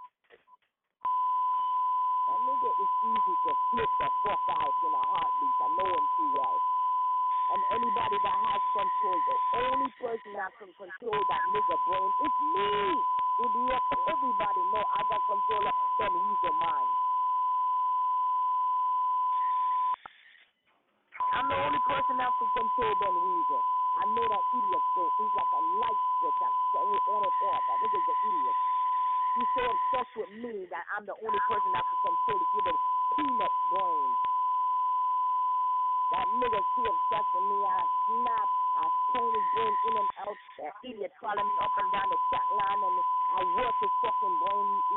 [2.31, 5.59] That nigga is easy to flip the fuck out in a heartbeat.
[5.59, 6.59] I know him too well.
[7.53, 9.37] And anybody that has control, the
[9.69, 12.69] only person that can control that nigga brain is me.
[13.45, 13.85] Idiot.
[14.09, 16.93] Everybody know I got control of Ben Weezer mind.
[21.33, 23.63] I'm the only person that can control Ben Weezer.
[24.01, 26.41] I know that idiot so he's like a light switch.
[26.41, 27.63] I turn it on and off.
[27.69, 28.59] That nigga's an idiot.
[29.37, 32.67] He's so obsessed with me that I'm the only person that can control it with
[32.73, 32.77] a
[33.17, 34.11] peanut brain.
[36.13, 37.57] That nigga, too obsessed with me.
[37.65, 38.49] I snap.
[38.77, 38.85] I
[39.33, 40.37] his brain in and out.
[40.61, 42.97] That idiot calling me up and down the chat line and
[43.33, 44.67] I work his fucking brain.
[44.93, 44.97] He,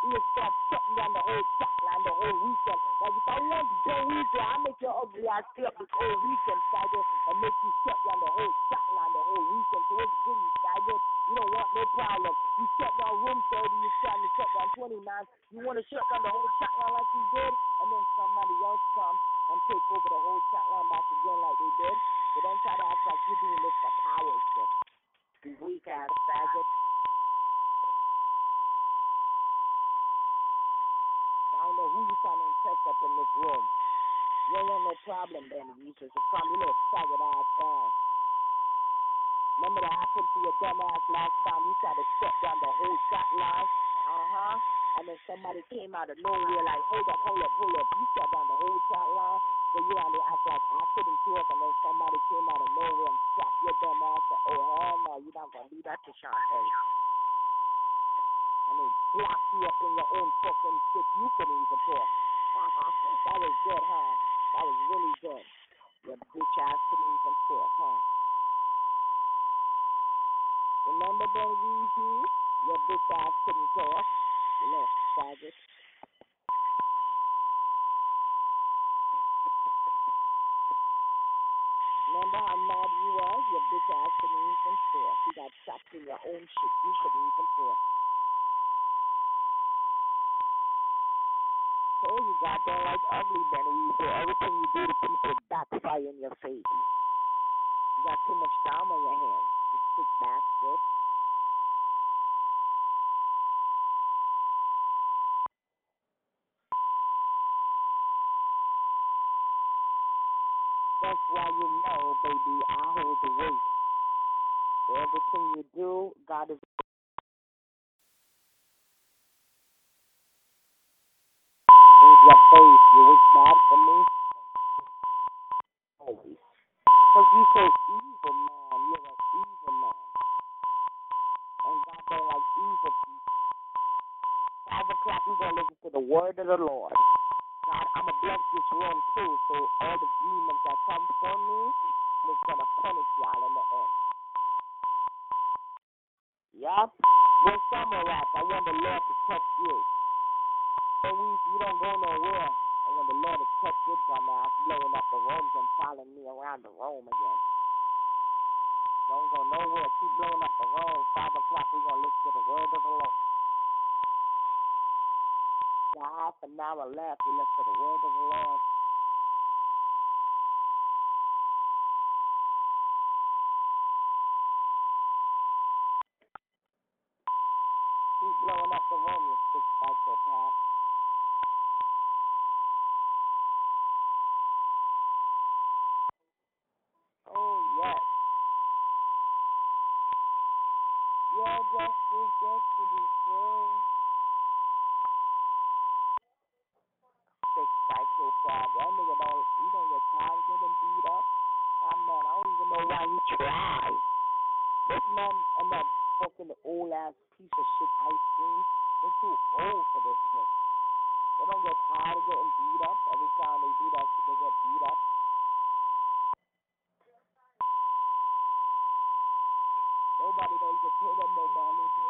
[0.00, 2.80] he just start shutting down the whole chat line the whole weekend.
[3.00, 5.92] Like if I want to go weekend, I make your ugly ass stay up this
[5.92, 9.84] whole weekend, Tiger, and make you shut down the whole chat line the whole weekend.
[9.88, 10.96] So what's good, you Tiger?
[11.28, 12.32] You don't want no problem.
[12.60, 14.96] You shut down room 30, you're trying to shut down 29.
[15.52, 17.52] You want to shut down the whole chat line like you did,
[17.90, 19.16] then somebody else come
[19.50, 21.96] and take over the whole chat line back again like they did.
[22.34, 24.70] So don't try to act like you're doing this for power shit.
[25.42, 26.68] You weak ass faggot.
[31.58, 33.64] I don't know who you trying to impress up in this room.
[34.48, 36.08] You ain't want no problem, Ben Weezer.
[36.08, 37.88] So calm your little faggot ass down.
[39.60, 41.62] Remember that happened to your dumb ass last time?
[41.68, 43.68] You tried to shut down the whole chat line.
[44.08, 44.56] Uh huh.
[45.00, 47.88] And then somebody came out of nowhere like, hold up, hold up, hold up.
[47.96, 49.40] You shut down the whole chat line.
[49.72, 52.68] So you had to act like I couldn't talk, and then somebody came out of
[52.76, 54.28] nowhere and slapped your dumb ass.
[54.28, 56.68] And, oh hell no, you're not gonna do that to Shantae.
[58.68, 61.06] And they blocked you up in your own fucking shit.
[61.16, 62.10] You couldn't even talk.
[63.24, 64.12] that was good, huh?
[64.52, 65.44] That was really good.
[66.12, 67.98] Your bitch ass couldn't even talk, huh?
[70.92, 72.12] Remember Weezy?
[72.68, 74.04] Your bitch ass couldn't talk.
[74.60, 75.56] Know, faggot.
[82.12, 83.42] Remember how mad you was?
[83.52, 85.16] Your bitch ass couldn't even talk.
[85.26, 86.72] You got trapped in your own shit.
[86.84, 87.80] You couldn't even talk.
[92.04, 94.06] Told you God don't like ugly Ben Weezy.
[94.22, 96.68] Everything you do to people backfire in your face.
[97.98, 99.50] You got too much time on your hands.
[99.74, 100.80] You sick bastard.
[111.02, 113.60] That's why you know, baby, I hold the weight.
[114.96, 116.60] Everything you do, God is in
[122.24, 122.84] your face.
[122.96, 124.04] You wish bad for me?
[126.00, 126.40] Always.
[126.96, 128.80] Because you so evil, man.
[128.88, 130.00] You're an evil man.
[131.66, 133.34] And God don't like evil people.
[134.70, 136.94] Five o'clock, we're going to listen to the word of the Lord.
[137.66, 139.32] God, I'm going to bless this room too.
[139.48, 141.60] So all the demons that come for me,
[142.46, 143.92] going to punish y'all in the end.
[146.66, 146.90] Yup.
[147.46, 148.26] Where summer at?
[148.36, 149.76] I want the Lord to touch you.
[151.02, 152.50] So we, you don't go nowhere.
[152.50, 156.12] I want the Lord to touch your dumb ass, blowing up the rooms and following
[156.12, 157.40] me around the room again.
[159.08, 159.88] Don't go nowhere.
[160.02, 161.00] Keep blowing up the room.
[161.14, 163.14] Five o'clock, we're to listen to the word of the Lord.
[165.94, 167.22] Got half an hour left.
[167.26, 168.60] We listen to the word of the Lord.
[178.40, 180.56] Blowing up the room, you sick psychopath.
[187.36, 188.00] Oh, yes.
[191.70, 192.84] Just too good to.
[197.54, 198.70] Sick psychopath.
[198.74, 201.24] That nigga don't, he don't get tired of getting beat up.
[201.84, 203.96] That man, I don't even know why he tried.
[204.88, 205.86] This man and that
[206.18, 208.60] fucking old ass piece of shit ice cream,
[209.02, 210.48] they're too old for this shit.
[211.40, 212.98] They don't get tired of getting beat up.
[213.12, 214.98] Every time they do that shit, they get beat up.
[220.20, 222.09] Nobody don't pay them no mind no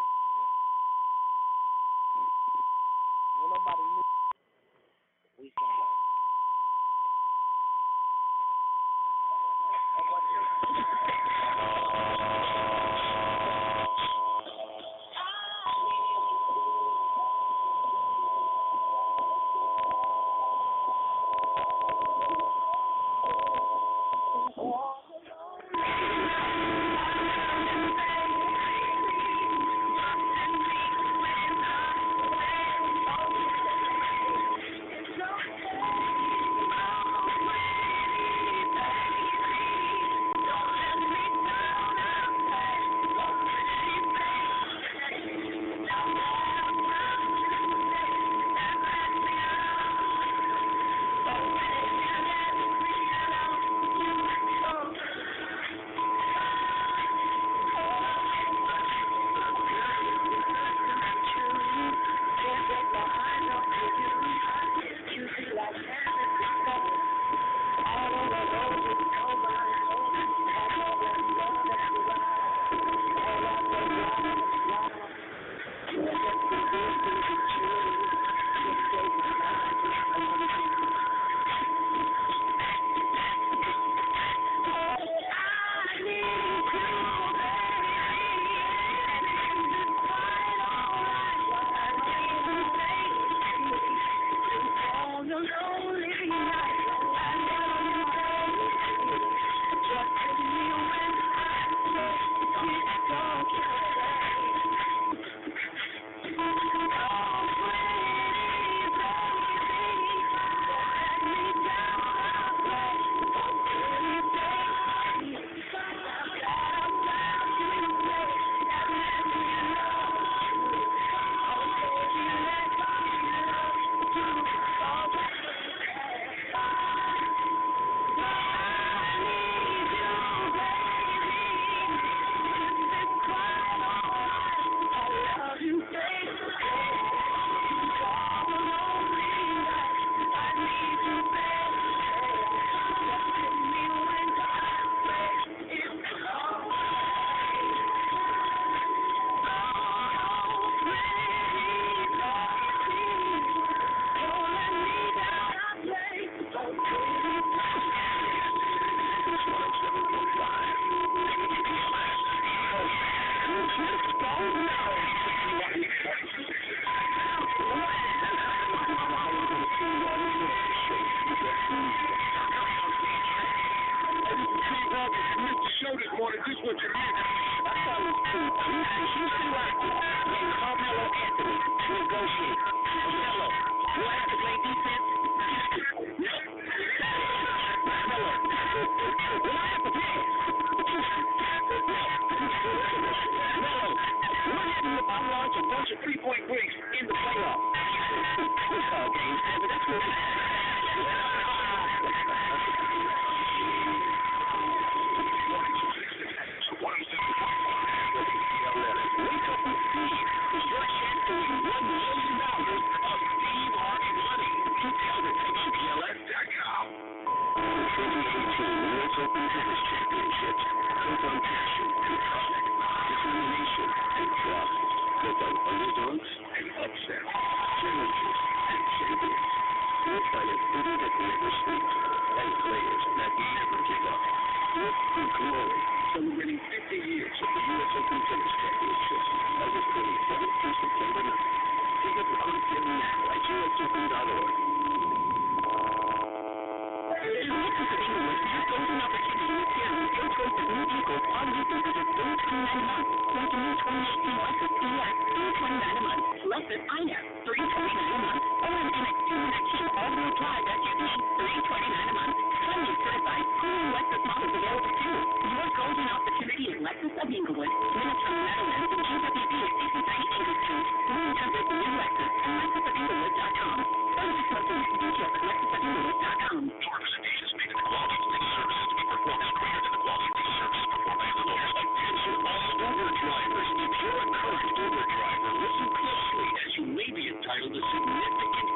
[236.98, 237.92] years of the U.S.
[238.02, 239.22] Open Tennis Championship
[239.62, 241.46] as of 27th through September 9th.
[242.02, 244.50] Tickets are on sale now at usopen.org.
[247.30, 251.24] You're looking for dealers now golden opportunity with Jim with your choice of new vehicles
[251.30, 253.08] all new prices of 329 a month.
[253.38, 256.26] Like a new 2018 Lexus EX, 329 a month.
[256.50, 261.58] Lexus INEX, 329 a month someone an student achieve all the replies at using three
[261.66, 262.36] twenty nine a month?
[262.39, 265.18] Claim you certified premium Lexus models available too.
[265.50, 269.55] Your golden opportunity is Lexus of Englewood, minutes from Meadowlands and GWB
[269.90, 270.86] 63 Anchor Street.
[271.10, 273.78] Learn how to new Lexus at lexusofenglewood.com.
[274.15, 276.62] Find facilities and details at lexusofenglewood.com.
[276.70, 279.69] Your presentation is made in compliance with services to be performed
[287.50, 288.69] entitled to significant